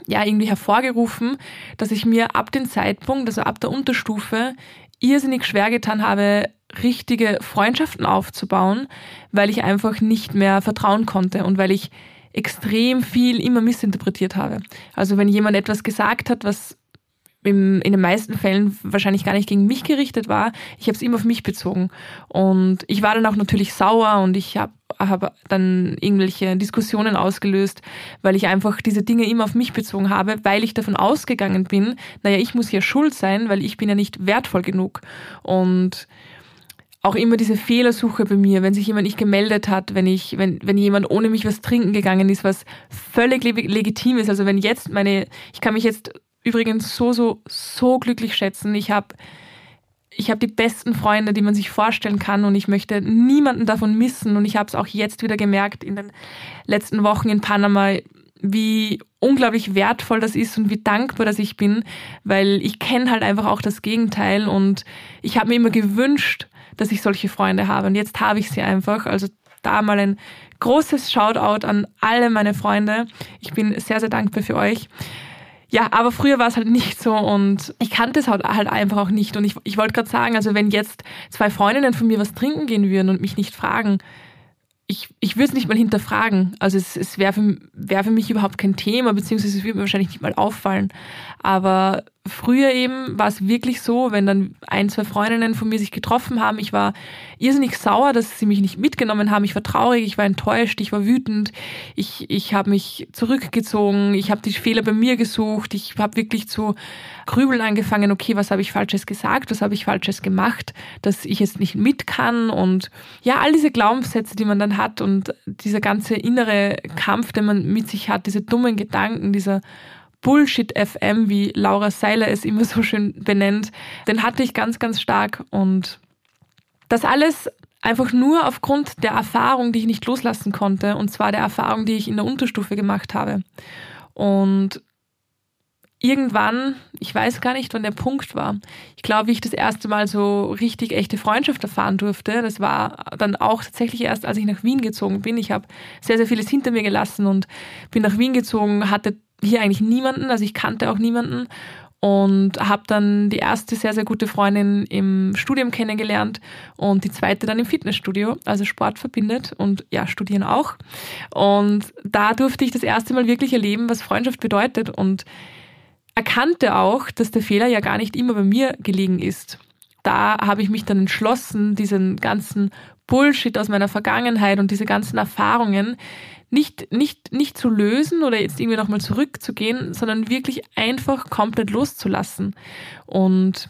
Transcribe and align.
ja 0.06 0.24
irgendwie 0.24 0.48
hervorgerufen, 0.48 1.38
dass 1.76 1.90
ich 1.90 2.06
mir 2.06 2.34
ab 2.34 2.52
dem 2.52 2.68
Zeitpunkt, 2.68 3.28
also 3.28 3.42
ab 3.42 3.60
der 3.60 3.70
Unterstufe, 3.70 4.54
irrsinnig 5.00 5.44
schwer 5.44 5.70
getan 5.70 6.02
habe, 6.02 6.50
richtige 6.82 7.38
Freundschaften 7.40 8.06
aufzubauen, 8.06 8.88
weil 9.32 9.50
ich 9.50 9.64
einfach 9.64 10.00
nicht 10.00 10.34
mehr 10.34 10.60
vertrauen 10.60 11.06
konnte 11.06 11.44
und 11.44 11.58
weil 11.58 11.70
ich 11.70 11.90
extrem 12.32 13.02
viel 13.02 13.40
immer 13.40 13.60
missinterpretiert 13.60 14.36
habe. 14.36 14.60
Also 14.94 15.16
wenn 15.16 15.28
jemand 15.28 15.56
etwas 15.56 15.82
gesagt 15.82 16.30
hat, 16.30 16.44
was 16.44 16.76
im, 17.48 17.80
in 17.82 17.92
den 17.92 18.00
meisten 18.00 18.34
Fällen 18.34 18.78
wahrscheinlich 18.82 19.24
gar 19.24 19.32
nicht 19.32 19.48
gegen 19.48 19.66
mich 19.66 19.84
gerichtet 19.84 20.28
war. 20.28 20.52
Ich 20.78 20.86
habe 20.86 20.96
es 20.96 21.02
immer 21.02 21.16
auf 21.16 21.24
mich 21.24 21.42
bezogen. 21.42 21.90
Und 22.28 22.84
ich 22.86 23.02
war 23.02 23.14
dann 23.14 23.26
auch 23.26 23.36
natürlich 23.36 23.72
sauer 23.72 24.20
und 24.22 24.36
ich 24.36 24.56
habe 24.56 24.72
hab 24.98 25.34
dann 25.48 25.96
irgendwelche 26.00 26.56
Diskussionen 26.56 27.16
ausgelöst, 27.16 27.82
weil 28.22 28.36
ich 28.36 28.46
einfach 28.46 28.80
diese 28.80 29.02
Dinge 29.02 29.28
immer 29.28 29.44
auf 29.44 29.54
mich 29.54 29.72
bezogen 29.72 30.10
habe, 30.10 30.36
weil 30.42 30.64
ich 30.64 30.74
davon 30.74 30.96
ausgegangen 30.96 31.64
bin, 31.64 31.96
naja, 32.22 32.38
ich 32.38 32.54
muss 32.54 32.72
ja 32.72 32.80
schuld 32.80 33.14
sein, 33.14 33.48
weil 33.48 33.64
ich 33.64 33.76
bin 33.76 33.88
ja 33.88 33.94
nicht 33.94 34.26
wertvoll 34.26 34.62
genug. 34.62 35.00
Und 35.42 36.08
auch 37.02 37.14
immer 37.14 37.36
diese 37.36 37.56
Fehlersuche 37.56 38.24
bei 38.24 38.36
mir, 38.36 38.62
wenn 38.62 38.74
sich 38.74 38.86
jemand 38.86 39.04
nicht 39.04 39.18
gemeldet 39.18 39.68
hat, 39.68 39.94
wenn 39.94 40.06
ich, 40.06 40.36
wenn, 40.36 40.58
wenn 40.62 40.76
jemand 40.76 41.10
ohne 41.10 41.30
mich 41.30 41.44
was 41.44 41.60
trinken 41.60 41.92
gegangen 41.92 42.28
ist, 42.28 42.42
was 42.42 42.64
völlig 42.90 43.44
legitim 43.44 44.18
ist. 44.18 44.28
Also 44.28 44.46
wenn 44.46 44.58
jetzt 44.58 44.90
meine, 44.90 45.26
ich 45.52 45.60
kann 45.60 45.74
mich 45.74 45.84
jetzt 45.84 46.10
übrigens 46.44 46.96
so, 46.96 47.12
so, 47.12 47.42
so 47.46 47.98
glücklich 47.98 48.36
schätzen. 48.36 48.74
Ich 48.74 48.90
habe 48.90 49.14
ich 50.10 50.30
hab 50.30 50.40
die 50.40 50.48
besten 50.48 50.94
Freunde, 50.94 51.32
die 51.32 51.42
man 51.42 51.54
sich 51.54 51.70
vorstellen 51.70 52.18
kann 52.18 52.44
und 52.44 52.56
ich 52.56 52.66
möchte 52.66 53.00
niemanden 53.00 53.66
davon 53.66 53.96
missen. 53.96 54.36
Und 54.36 54.44
ich 54.44 54.56
habe 54.56 54.66
es 54.66 54.74
auch 54.74 54.88
jetzt 54.88 55.22
wieder 55.22 55.36
gemerkt 55.36 55.84
in 55.84 55.94
den 55.94 56.10
letzten 56.66 57.04
Wochen 57.04 57.28
in 57.28 57.40
Panama, 57.40 57.92
wie 58.40 58.98
unglaublich 59.20 59.74
wertvoll 59.74 60.20
das 60.20 60.34
ist 60.34 60.58
und 60.58 60.70
wie 60.70 60.82
dankbar 60.82 61.26
das 61.26 61.38
ich 61.38 61.56
bin, 61.56 61.84
weil 62.24 62.60
ich 62.62 62.78
kenne 62.78 63.10
halt 63.10 63.22
einfach 63.22 63.46
auch 63.46 63.62
das 63.62 63.82
Gegenteil 63.82 64.48
und 64.48 64.84
ich 65.22 65.38
habe 65.38 65.48
mir 65.48 65.56
immer 65.56 65.70
gewünscht, 65.70 66.48
dass 66.76 66.92
ich 66.92 67.02
solche 67.02 67.28
Freunde 67.28 67.66
habe 67.68 67.88
und 67.88 67.94
jetzt 67.94 68.20
habe 68.20 68.38
ich 68.38 68.50
sie 68.50 68.62
einfach. 68.62 69.06
Also 69.06 69.28
da 69.62 69.82
mal 69.82 69.98
ein 69.98 70.18
großes 70.60 71.12
Shoutout 71.12 71.66
an 71.66 71.86
alle 72.00 72.30
meine 72.30 72.54
Freunde. 72.54 73.06
Ich 73.40 73.52
bin 73.52 73.78
sehr, 73.80 74.00
sehr 74.00 74.08
dankbar 74.08 74.42
für 74.42 74.56
euch. 74.56 74.88
Ja, 75.70 75.88
aber 75.92 76.12
früher 76.12 76.38
war 76.38 76.48
es 76.48 76.56
halt 76.56 76.68
nicht 76.68 77.00
so 77.00 77.14
und 77.14 77.74
ich 77.78 77.90
kannte 77.90 78.20
es 78.20 78.28
halt, 78.28 78.42
halt 78.44 78.68
einfach 78.68 78.96
auch 78.96 79.10
nicht. 79.10 79.36
Und 79.36 79.44
ich, 79.44 79.54
ich 79.64 79.76
wollte 79.76 79.92
gerade 79.92 80.08
sagen, 80.08 80.34
also 80.34 80.54
wenn 80.54 80.70
jetzt 80.70 81.04
zwei 81.30 81.50
Freundinnen 81.50 81.92
von 81.92 82.06
mir 82.06 82.18
was 82.18 82.32
trinken 82.32 82.66
gehen 82.66 82.88
würden 82.88 83.10
und 83.10 83.20
mich 83.20 83.36
nicht 83.36 83.54
fragen, 83.54 83.98
ich, 84.86 85.10
ich 85.20 85.36
würde 85.36 85.48
es 85.48 85.52
nicht 85.52 85.68
mal 85.68 85.76
hinterfragen. 85.76 86.56
Also 86.58 86.78
es, 86.78 86.96
es 86.96 87.18
wäre 87.18 87.34
für, 87.34 87.58
wär 87.74 88.02
für 88.02 88.10
mich 88.10 88.30
überhaupt 88.30 88.56
kein 88.56 88.76
Thema, 88.76 89.12
beziehungsweise 89.12 89.58
es 89.58 89.64
würde 89.64 89.76
mir 89.76 89.82
wahrscheinlich 89.82 90.08
nicht 90.08 90.22
mal 90.22 90.32
auffallen. 90.34 90.88
Aber 91.42 92.04
früher 92.28 92.72
eben 92.72 93.18
war 93.18 93.28
es 93.28 93.46
wirklich 93.46 93.80
so, 93.80 94.12
wenn 94.12 94.26
dann 94.26 94.54
ein, 94.66 94.88
zwei 94.88 95.04
Freundinnen 95.04 95.54
von 95.54 95.68
mir 95.68 95.78
sich 95.78 95.90
getroffen 95.90 96.40
haben, 96.40 96.58
ich 96.58 96.72
war 96.72 96.92
irrsinnig 97.38 97.76
sauer, 97.78 98.12
dass 98.12 98.38
sie 98.38 98.46
mich 98.46 98.60
nicht 98.60 98.78
mitgenommen 98.78 99.30
haben. 99.30 99.44
Ich 99.44 99.54
war 99.54 99.62
traurig, 99.62 100.04
ich 100.04 100.18
war 100.18 100.24
enttäuscht, 100.24 100.80
ich 100.80 100.92
war 100.92 101.04
wütend, 101.04 101.52
ich, 101.94 102.28
ich 102.28 102.54
habe 102.54 102.70
mich 102.70 103.08
zurückgezogen, 103.12 104.14
ich 104.14 104.30
habe 104.30 104.40
die 104.42 104.52
Fehler 104.52 104.82
bei 104.82 104.92
mir 104.92 105.16
gesucht, 105.16 105.74
ich 105.74 105.94
habe 105.98 106.16
wirklich 106.16 106.48
zu 106.48 106.74
grübeln 107.26 107.60
angefangen, 107.60 108.10
okay, 108.10 108.36
was 108.36 108.50
habe 108.50 108.62
ich 108.62 108.72
Falsches 108.72 109.06
gesagt, 109.06 109.50
was 109.50 109.62
habe 109.62 109.74
ich 109.74 109.84
Falsches 109.84 110.22
gemacht, 110.22 110.74
dass 111.02 111.24
ich 111.24 111.40
jetzt 111.40 111.60
nicht 111.60 111.74
mit 111.74 112.06
kann? 112.06 112.50
Und 112.50 112.90
ja, 113.22 113.38
all 113.40 113.52
diese 113.52 113.70
Glaubenssätze, 113.70 114.36
die 114.36 114.44
man 114.44 114.58
dann 114.58 114.76
hat 114.76 115.00
und 115.00 115.34
dieser 115.46 115.80
ganze 115.80 116.14
innere 116.14 116.76
Kampf, 116.96 117.32
den 117.32 117.44
man 117.44 117.64
mit 117.64 117.88
sich 117.88 118.08
hat, 118.08 118.26
diese 118.26 118.42
dummen 118.42 118.76
Gedanken, 118.76 119.32
dieser 119.32 119.60
Bullshit 120.20 120.72
FM, 120.76 121.28
wie 121.28 121.52
Laura 121.54 121.90
Seiler 121.90 122.28
es 122.28 122.44
immer 122.44 122.64
so 122.64 122.82
schön 122.82 123.14
benennt, 123.22 123.70
den 124.06 124.22
hatte 124.22 124.42
ich 124.42 124.54
ganz, 124.54 124.78
ganz 124.78 125.00
stark 125.00 125.44
und 125.50 126.00
das 126.88 127.04
alles 127.04 127.48
einfach 127.82 128.12
nur 128.12 128.46
aufgrund 128.46 129.02
der 129.02 129.12
Erfahrung, 129.12 129.72
die 129.72 129.80
ich 129.80 129.86
nicht 129.86 130.04
loslassen 130.06 130.52
konnte, 130.52 130.96
und 130.96 131.08
zwar 131.08 131.32
der 131.32 131.40
Erfahrung, 131.40 131.84
die 131.84 131.96
ich 131.96 132.08
in 132.08 132.16
der 132.16 132.24
Unterstufe 132.24 132.74
gemacht 132.74 133.14
habe. 133.14 133.42
Und 134.14 134.82
irgendwann, 136.00 136.76
ich 136.98 137.14
weiß 137.14 137.40
gar 137.40 137.52
nicht, 137.52 137.74
wann 137.74 137.82
der 137.82 137.90
Punkt 137.90 138.34
war. 138.34 138.56
Ich 138.96 139.02
glaube, 139.02 139.30
ich 139.30 139.40
das 139.40 139.52
erste 139.52 139.88
Mal 139.88 140.06
so 140.06 140.46
richtig 140.52 140.92
echte 140.92 141.18
Freundschaft 141.18 141.62
erfahren 141.62 141.98
durfte, 141.98 142.42
das 142.42 142.60
war 142.60 143.04
dann 143.16 143.36
auch 143.36 143.62
tatsächlich 143.62 144.02
erst, 144.02 144.24
als 144.24 144.38
ich 144.38 144.44
nach 144.44 144.62
Wien 144.62 144.80
gezogen 144.80 145.22
bin. 145.22 145.36
Ich 145.36 145.50
habe 145.50 145.66
sehr, 146.00 146.16
sehr 146.16 146.26
vieles 146.26 146.48
hinter 146.48 146.70
mir 146.70 146.82
gelassen 146.82 147.26
und 147.26 147.46
bin 147.90 148.02
nach 148.02 148.18
Wien 148.18 148.32
gezogen, 148.32 148.90
hatte 148.90 149.16
hier 149.42 149.62
eigentlich 149.62 149.80
niemanden, 149.80 150.30
also 150.30 150.44
ich 150.44 150.54
kannte 150.54 150.90
auch 150.90 150.98
niemanden 150.98 151.48
und 152.00 152.60
habe 152.60 152.84
dann 152.86 153.28
die 153.28 153.38
erste 153.38 153.74
sehr, 153.74 153.92
sehr 153.92 154.04
gute 154.04 154.28
Freundin 154.28 154.84
im 154.84 155.34
Studium 155.34 155.70
kennengelernt 155.70 156.40
und 156.76 157.04
die 157.04 157.10
zweite 157.10 157.46
dann 157.46 157.58
im 157.58 157.66
Fitnessstudio, 157.66 158.36
also 158.44 158.64
Sport 158.64 158.98
verbindet 158.98 159.52
und 159.56 159.84
ja, 159.90 160.06
studieren 160.06 160.44
auch. 160.44 160.76
Und 161.34 161.92
da 162.04 162.34
durfte 162.34 162.64
ich 162.64 162.70
das 162.70 162.84
erste 162.84 163.14
Mal 163.14 163.26
wirklich 163.26 163.52
erleben, 163.52 163.90
was 163.90 164.02
Freundschaft 164.02 164.40
bedeutet 164.40 164.90
und 164.90 165.24
erkannte 166.14 166.76
auch, 166.76 167.10
dass 167.10 167.30
der 167.30 167.42
Fehler 167.42 167.66
ja 167.66 167.80
gar 167.80 167.98
nicht 167.98 168.14
immer 168.14 168.34
bei 168.34 168.44
mir 168.44 168.76
gelegen 168.78 169.18
ist. 169.18 169.58
Da 170.04 170.38
habe 170.40 170.62
ich 170.62 170.70
mich 170.70 170.84
dann 170.84 171.00
entschlossen, 171.00 171.74
diesen 171.74 172.16
ganzen 172.16 172.70
Bullshit 173.08 173.58
aus 173.58 173.68
meiner 173.68 173.88
Vergangenheit 173.88 174.60
und 174.60 174.70
diese 174.70 174.84
ganzen 174.84 175.18
Erfahrungen 175.18 175.96
nicht, 176.50 176.92
nicht, 176.92 177.32
nicht 177.32 177.58
zu 177.58 177.68
lösen 177.68 178.22
oder 178.22 178.40
jetzt 178.40 178.58
irgendwie 178.58 178.76
nochmal 178.76 179.00
zurückzugehen, 179.00 179.94
sondern 179.94 180.28
wirklich 180.30 180.62
einfach 180.76 181.28
komplett 181.30 181.70
loszulassen. 181.70 182.54
Und 183.06 183.68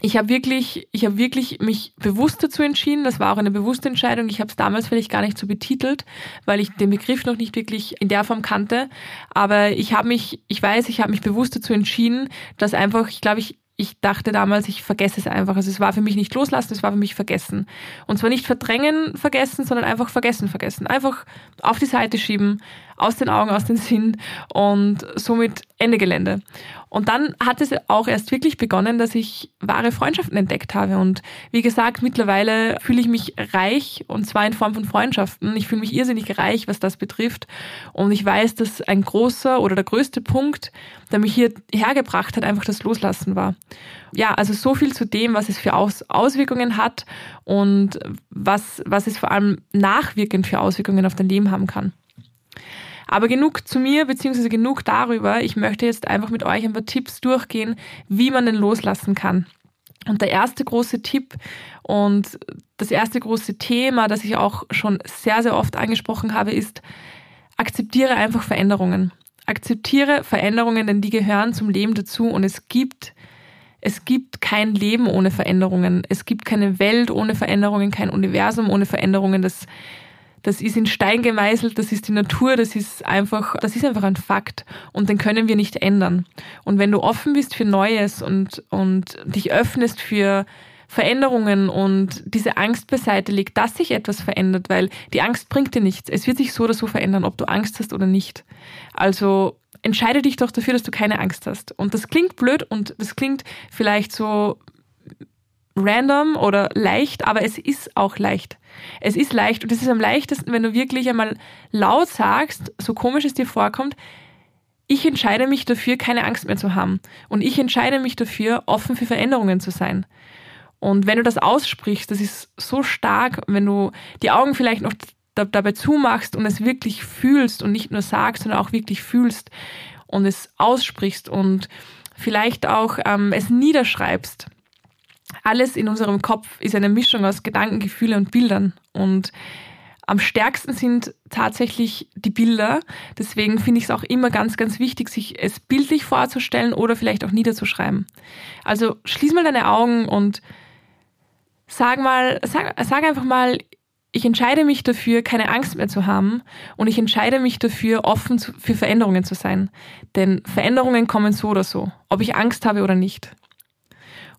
ich 0.00 0.16
habe 0.16 0.28
wirklich, 0.28 0.88
ich 0.90 1.04
habe 1.04 1.16
wirklich 1.16 1.60
mich 1.60 1.94
bewusst 1.96 2.42
dazu 2.42 2.62
entschieden. 2.62 3.04
Das 3.04 3.20
war 3.20 3.32
auch 3.32 3.38
eine 3.38 3.50
bewusste 3.50 3.88
Entscheidung. 3.88 4.28
Ich 4.28 4.40
habe 4.40 4.50
es 4.50 4.56
damals 4.56 4.88
vielleicht 4.88 5.10
gar 5.10 5.22
nicht 5.22 5.38
so 5.38 5.46
betitelt, 5.46 6.04
weil 6.44 6.60
ich 6.60 6.70
den 6.70 6.90
Begriff 6.90 7.24
noch 7.24 7.36
nicht 7.36 7.54
wirklich 7.54 8.00
in 8.00 8.08
der 8.08 8.24
Form 8.24 8.42
kannte. 8.42 8.90
Aber 9.32 9.70
ich 9.70 9.92
habe 9.92 10.08
mich, 10.08 10.42
ich 10.48 10.60
weiß, 10.60 10.88
ich 10.88 11.00
habe 11.00 11.12
mich 11.12 11.20
bewusst 11.20 11.54
dazu 11.54 11.72
entschieden, 11.72 12.28
dass 12.56 12.74
einfach, 12.74 13.08
ich 13.08 13.20
glaube, 13.20 13.40
ich 13.40 13.58
ich 13.76 14.00
dachte 14.00 14.32
damals, 14.32 14.68
ich 14.68 14.82
vergesse 14.82 15.20
es 15.20 15.26
einfach. 15.26 15.56
Also 15.56 15.70
es 15.70 15.80
war 15.80 15.92
für 15.92 16.00
mich 16.00 16.16
nicht 16.16 16.34
loslassen, 16.34 16.72
es 16.72 16.82
war 16.82 16.92
für 16.92 16.98
mich 16.98 17.14
vergessen. 17.14 17.66
Und 18.06 18.18
zwar 18.18 18.30
nicht 18.30 18.46
verdrängen, 18.46 19.16
vergessen, 19.16 19.66
sondern 19.66 19.84
einfach 19.84 20.08
vergessen, 20.08 20.48
vergessen. 20.48 20.86
Einfach 20.86 21.26
auf 21.60 21.78
die 21.78 21.86
Seite 21.86 22.16
schieben, 22.16 22.62
aus 22.96 23.16
den 23.16 23.28
Augen, 23.28 23.50
aus 23.50 23.64
den 23.64 23.76
Sinn 23.76 24.16
und 24.52 25.06
somit 25.16 25.62
Ende 25.78 25.98
Gelände. 25.98 26.40
Und 26.88 27.08
dann 27.08 27.34
hat 27.44 27.60
es 27.60 27.70
auch 27.88 28.08
erst 28.08 28.30
wirklich 28.30 28.56
begonnen, 28.56 28.96
dass 28.96 29.14
ich 29.14 29.50
wahre 29.60 29.92
Freundschaften 29.92 30.36
entdeckt 30.36 30.74
habe. 30.74 30.96
Und 30.96 31.20
wie 31.50 31.60
gesagt, 31.60 32.02
mittlerweile 32.02 32.78
fühle 32.80 33.00
ich 33.00 33.08
mich 33.08 33.34
reich 33.52 34.04
und 34.06 34.24
zwar 34.24 34.46
in 34.46 34.52
Form 34.52 34.72
von 34.72 34.84
Freundschaften. 34.84 35.56
Ich 35.56 35.68
fühle 35.68 35.80
mich 35.80 35.92
irrsinnig 35.92 36.38
reich, 36.38 36.68
was 36.68 36.78
das 36.78 36.96
betrifft. 36.96 37.46
Und 37.92 38.12
ich 38.12 38.24
weiß, 38.24 38.54
dass 38.54 38.80
ein 38.80 39.02
großer 39.02 39.60
oder 39.60 39.74
der 39.74 39.84
größte 39.84 40.20
Punkt, 40.20 40.72
der 41.12 41.18
mich 41.18 41.34
hier 41.34 41.52
hergebracht 41.74 42.36
hat, 42.36 42.44
einfach 42.44 42.64
das 42.64 42.82
Loslassen 42.82 43.34
war. 43.36 43.54
Ja, 44.12 44.32
also 44.34 44.54
so 44.54 44.74
viel 44.74 44.94
zu 44.94 45.04
dem, 45.04 45.34
was 45.34 45.48
es 45.48 45.58
für 45.58 45.74
Aus 45.74 46.02
Auswirkungen 46.08 46.76
hat 46.76 47.04
und 47.44 47.98
was, 48.30 48.82
was 48.86 49.06
es 49.06 49.18
vor 49.18 49.32
allem 49.32 49.58
nachwirkend 49.72 50.46
für 50.46 50.60
Auswirkungen 50.60 51.04
auf 51.04 51.14
dein 51.14 51.28
Leben 51.28 51.50
haben 51.50 51.66
kann. 51.66 51.92
Aber 53.06 53.28
genug 53.28 53.66
zu 53.66 53.78
mir, 53.78 54.04
beziehungsweise 54.04 54.48
genug 54.48 54.84
darüber. 54.84 55.40
Ich 55.42 55.56
möchte 55.56 55.86
jetzt 55.86 56.08
einfach 56.08 56.30
mit 56.30 56.44
euch 56.44 56.64
ein 56.64 56.72
paar 56.72 56.84
Tipps 56.84 57.20
durchgehen, 57.20 57.76
wie 58.08 58.30
man 58.30 58.46
den 58.46 58.56
loslassen 58.56 59.14
kann. 59.14 59.46
Und 60.08 60.22
der 60.22 60.30
erste 60.30 60.64
große 60.64 61.02
Tipp 61.02 61.34
und 61.82 62.38
das 62.76 62.90
erste 62.90 63.18
große 63.20 63.58
Thema, 63.58 64.08
das 64.08 64.24
ich 64.24 64.36
auch 64.36 64.64
schon 64.70 64.98
sehr, 65.04 65.42
sehr 65.42 65.56
oft 65.56 65.76
angesprochen 65.76 66.34
habe, 66.34 66.52
ist, 66.52 66.82
akzeptiere 67.56 68.14
einfach 68.14 68.42
Veränderungen. 68.42 69.12
Akzeptiere 69.46 70.24
Veränderungen, 70.24 70.86
denn 70.86 71.00
die 71.00 71.10
gehören 71.10 71.54
zum 71.54 71.70
Leben 71.70 71.94
dazu 71.94 72.28
und 72.28 72.44
es 72.44 72.68
gibt 72.68 73.14
es 73.80 74.04
gibt 74.04 74.40
kein 74.40 74.74
Leben 74.74 75.06
ohne 75.06 75.30
Veränderungen. 75.30 76.02
Es 76.08 76.24
gibt 76.24 76.44
keine 76.44 76.80
Welt 76.80 77.08
ohne 77.08 77.36
Veränderungen, 77.36 77.92
kein 77.92 78.10
Universum 78.10 78.68
ohne 78.68 78.84
Veränderungen. 78.84 79.42
Das 79.42 79.66
das 80.46 80.60
ist 80.60 80.76
in 80.76 80.86
Stein 80.86 81.22
gemeißelt, 81.22 81.76
das 81.76 81.90
ist 81.90 82.06
die 82.06 82.12
Natur, 82.12 82.54
das 82.54 82.76
ist 82.76 83.04
einfach, 83.04 83.56
das 83.56 83.74
ist 83.74 83.84
einfach 83.84 84.04
ein 84.04 84.14
Fakt 84.14 84.64
und 84.92 85.08
den 85.08 85.18
können 85.18 85.48
wir 85.48 85.56
nicht 85.56 85.74
ändern. 85.74 86.24
Und 86.64 86.78
wenn 86.78 86.92
du 86.92 87.00
offen 87.00 87.32
bist 87.32 87.56
für 87.56 87.64
Neues 87.64 88.22
und, 88.22 88.62
und 88.70 89.16
dich 89.24 89.50
öffnest 89.50 90.00
für 90.00 90.46
Veränderungen 90.86 91.68
und 91.68 92.22
diese 92.26 92.58
Angst 92.58 92.86
beiseite 92.86 93.32
legt, 93.32 93.58
dass 93.58 93.76
sich 93.76 93.90
etwas 93.90 94.20
verändert, 94.20 94.68
weil 94.68 94.88
die 95.12 95.20
Angst 95.20 95.48
bringt 95.48 95.74
dir 95.74 95.80
nichts. 95.82 96.08
Es 96.08 96.28
wird 96.28 96.36
sich 96.36 96.52
so 96.52 96.62
oder 96.62 96.74
so 96.74 96.86
verändern, 96.86 97.24
ob 97.24 97.36
du 97.36 97.46
Angst 97.46 97.80
hast 97.80 97.92
oder 97.92 98.06
nicht. 98.06 98.44
Also 98.94 99.58
entscheide 99.82 100.22
dich 100.22 100.36
doch 100.36 100.52
dafür, 100.52 100.74
dass 100.74 100.84
du 100.84 100.92
keine 100.92 101.18
Angst 101.18 101.48
hast. 101.48 101.76
Und 101.76 101.92
das 101.92 102.06
klingt 102.06 102.36
blöd 102.36 102.62
und 102.62 102.94
das 102.98 103.16
klingt 103.16 103.42
vielleicht 103.68 104.12
so 104.12 104.60
random 105.76 106.36
oder 106.36 106.70
leicht, 106.74 107.26
aber 107.26 107.42
es 107.42 107.58
ist 107.58 107.96
auch 107.96 108.18
leicht. 108.18 108.58
Es 109.00 109.16
ist 109.16 109.32
leicht 109.32 109.62
und 109.62 109.72
es 109.72 109.82
ist 109.82 109.88
am 109.88 110.00
leichtesten, 110.00 110.52
wenn 110.52 110.62
du 110.62 110.72
wirklich 110.72 111.08
einmal 111.08 111.36
laut 111.70 112.08
sagst, 112.08 112.72
so 112.78 112.94
komisch 112.94 113.24
es 113.24 113.34
dir 113.34 113.46
vorkommt, 113.46 113.94
ich 114.88 115.04
entscheide 115.04 115.46
mich 115.46 115.64
dafür, 115.64 115.96
keine 115.96 116.24
Angst 116.24 116.46
mehr 116.46 116.56
zu 116.56 116.74
haben. 116.74 117.00
Und 117.28 117.42
ich 117.42 117.58
entscheide 117.58 117.98
mich 117.98 118.16
dafür, 118.16 118.62
offen 118.66 118.96
für 118.96 119.06
Veränderungen 119.06 119.60
zu 119.60 119.70
sein. 119.70 120.06
Und 120.78 121.06
wenn 121.06 121.16
du 121.16 121.22
das 121.22 121.38
aussprichst, 121.38 122.10
das 122.10 122.20
ist 122.20 122.52
so 122.56 122.82
stark, 122.82 123.40
wenn 123.48 123.66
du 123.66 123.90
die 124.22 124.30
Augen 124.30 124.54
vielleicht 124.54 124.82
noch 124.82 124.92
dabei 125.34 125.72
zumachst 125.72 126.36
und 126.36 126.46
es 126.46 126.64
wirklich 126.64 127.04
fühlst 127.04 127.62
und 127.62 127.72
nicht 127.72 127.90
nur 127.90 128.02
sagst, 128.02 128.44
sondern 128.44 128.60
auch 128.60 128.72
wirklich 128.72 129.02
fühlst 129.02 129.50
und 130.06 130.24
es 130.24 130.50
aussprichst 130.56 131.28
und 131.28 131.68
vielleicht 132.14 132.66
auch 132.66 132.98
ähm, 133.04 133.32
es 133.32 133.50
niederschreibst 133.50 134.46
alles 135.46 135.76
in 135.76 135.88
unserem 135.88 136.20
Kopf 136.22 136.60
ist 136.60 136.74
eine 136.74 136.88
Mischung 136.88 137.24
aus 137.24 137.44
Gedanken, 137.44 137.78
Gefühle 137.78 138.16
und 138.16 138.32
Bildern. 138.32 138.72
Und 138.92 139.30
am 140.08 140.18
stärksten 140.18 140.72
sind 140.72 141.14
tatsächlich 141.30 142.08
die 142.16 142.30
Bilder. 142.30 142.80
Deswegen 143.16 143.60
finde 143.60 143.78
ich 143.78 143.84
es 143.84 143.90
auch 143.92 144.02
immer 144.02 144.30
ganz, 144.30 144.56
ganz 144.56 144.80
wichtig, 144.80 145.08
sich 145.08 145.40
es 145.40 145.60
bildlich 145.60 146.04
vorzustellen 146.04 146.72
oder 146.72 146.96
vielleicht 146.96 147.24
auch 147.24 147.30
niederzuschreiben. 147.30 148.06
Also 148.64 148.96
schließ 149.04 149.34
mal 149.34 149.44
deine 149.44 149.68
Augen 149.68 150.08
und 150.08 150.42
sag 151.68 152.00
mal, 152.00 152.40
sag, 152.44 152.74
sag 152.84 153.04
einfach 153.04 153.24
mal, 153.24 153.58
ich 154.10 154.24
entscheide 154.24 154.64
mich 154.64 154.82
dafür, 154.82 155.22
keine 155.22 155.48
Angst 155.48 155.76
mehr 155.76 155.88
zu 155.88 156.06
haben 156.06 156.42
und 156.76 156.88
ich 156.88 156.98
entscheide 156.98 157.38
mich 157.38 157.60
dafür, 157.60 158.04
offen 158.04 158.40
für 158.40 158.74
Veränderungen 158.74 159.22
zu 159.22 159.36
sein. 159.36 159.70
Denn 160.16 160.42
Veränderungen 160.44 161.06
kommen 161.06 161.32
so 161.32 161.48
oder 161.50 161.62
so, 161.62 161.92
ob 162.08 162.20
ich 162.20 162.34
Angst 162.34 162.66
habe 162.66 162.82
oder 162.82 162.96
nicht. 162.96 163.30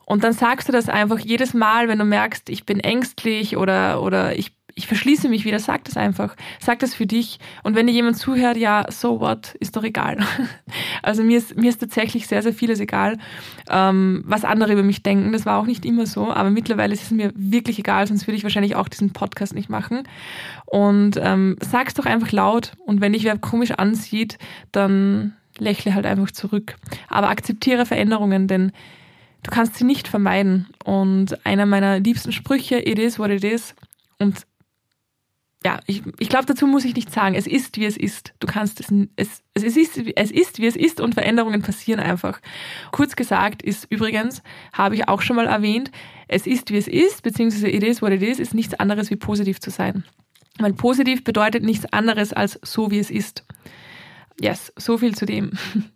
Und 0.07 0.23
dann 0.23 0.31
sagst 0.31 0.69
du 0.69 0.71
das 0.71 0.87
einfach 0.87 1.19
jedes 1.19 1.53
Mal, 1.53 1.89
wenn 1.89 1.99
du 1.99 2.05
merkst, 2.05 2.49
ich 2.49 2.65
bin 2.65 2.79
ängstlich 2.79 3.57
oder, 3.57 4.01
oder 4.01 4.37
ich, 4.39 4.53
ich 4.73 4.87
verschließe 4.87 5.27
mich 5.27 5.43
wieder, 5.43 5.59
sag 5.59 5.83
das 5.83 5.97
einfach. 5.97 6.37
Sag 6.61 6.79
das 6.79 6.95
für 6.95 7.05
dich. 7.05 7.39
Und 7.63 7.75
wenn 7.75 7.87
dir 7.87 7.93
jemand 7.93 8.17
zuhört, 8.17 8.55
ja, 8.55 8.85
so 8.89 9.19
what, 9.19 9.55
ist 9.59 9.75
doch 9.75 9.83
egal. 9.83 10.17
Also 11.03 11.23
mir 11.23 11.37
ist, 11.37 11.55
mir 11.55 11.69
ist 11.69 11.77
tatsächlich 11.79 12.27
sehr, 12.27 12.41
sehr 12.41 12.53
vieles 12.53 12.79
egal, 12.79 13.17
ähm, 13.69 14.23
was 14.25 14.43
andere 14.43 14.73
über 14.73 14.83
mich 14.83 15.03
denken. 15.03 15.31
Das 15.31 15.45
war 15.45 15.59
auch 15.59 15.65
nicht 15.65 15.85
immer 15.85 16.05
so, 16.05 16.31
aber 16.31 16.49
mittlerweile 16.49 16.93
ist 16.93 17.03
es 17.03 17.11
mir 17.11 17.31
wirklich 17.35 17.79
egal, 17.79 18.07
sonst 18.07 18.27
würde 18.27 18.35
ich 18.35 18.43
wahrscheinlich 18.43 18.75
auch 18.75 18.89
diesen 18.89 19.13
Podcast 19.13 19.53
nicht 19.53 19.69
machen. 19.69 20.03
Und 20.65 21.17
ähm, 21.21 21.55
sag's 21.61 21.93
doch 21.93 22.05
einfach 22.05 22.31
laut. 22.31 22.73
Und 22.85 22.99
wenn 22.99 23.13
dich 23.13 23.23
wer 23.23 23.37
komisch 23.37 23.71
ansieht, 23.71 24.37
dann 24.71 25.33
lächle 25.59 25.93
halt 25.93 26.05
einfach 26.05 26.31
zurück. 26.31 26.75
Aber 27.07 27.29
akzeptiere 27.29 27.85
Veränderungen, 27.85 28.47
denn 28.47 28.71
Du 29.43 29.51
kannst 29.51 29.75
sie 29.75 29.83
nicht 29.83 30.07
vermeiden. 30.07 30.67
Und 30.83 31.45
einer 31.45 31.65
meiner 31.65 31.99
liebsten 31.99 32.31
Sprüche, 32.31 32.77
it 32.77 32.99
is 32.99 33.19
what 33.19 33.29
it 33.29 33.43
is. 33.43 33.75
Und 34.19 34.45
ja, 35.65 35.79
ich, 35.85 36.03
ich 36.19 36.29
glaube, 36.29 36.45
dazu 36.45 36.67
muss 36.67 36.85
ich 36.85 36.95
nicht 36.95 37.11
sagen, 37.11 37.35
es 37.35 37.47
ist, 37.47 37.77
wie 37.77 37.85
es 37.85 37.97
ist. 37.97 38.33
Du 38.39 38.47
kannst 38.47 38.79
es, 38.79 38.93
es, 39.15 39.41
es, 39.53 39.75
ist, 39.75 39.97
es 40.15 40.31
ist, 40.31 40.59
wie 40.59 40.67
es 40.67 40.75
ist 40.75 41.01
und 41.01 41.13
Veränderungen 41.13 41.61
passieren 41.61 41.99
einfach. 41.99 42.39
Kurz 42.91 43.15
gesagt 43.15 43.63
ist 43.63 43.85
übrigens, 43.89 44.43
habe 44.71 44.95
ich 44.95 45.07
auch 45.07 45.21
schon 45.21 45.35
mal 45.35 45.47
erwähnt, 45.47 45.91
es 46.27 46.45
ist, 46.45 46.71
wie 46.71 46.77
es 46.77 46.87
ist, 46.87 47.23
beziehungsweise 47.23 47.69
it 47.69 47.83
is 47.83 48.01
what 48.01 48.11
it 48.11 48.21
is, 48.21 48.39
ist 48.39 48.53
nichts 48.53 48.75
anderes 48.75 49.09
wie 49.09 49.15
positiv 49.15 49.59
zu 49.59 49.71
sein. 49.71 50.03
Weil 50.59 50.73
positiv 50.73 51.23
bedeutet 51.23 51.63
nichts 51.63 51.85
anderes 51.91 52.33
als 52.33 52.59
so, 52.63 52.91
wie 52.91 52.99
es 52.99 53.11
ist. 53.11 53.45
Yes, 54.39 54.71
so 54.77 54.97
viel 54.97 55.15
zu 55.15 55.25
dem. 55.25 55.51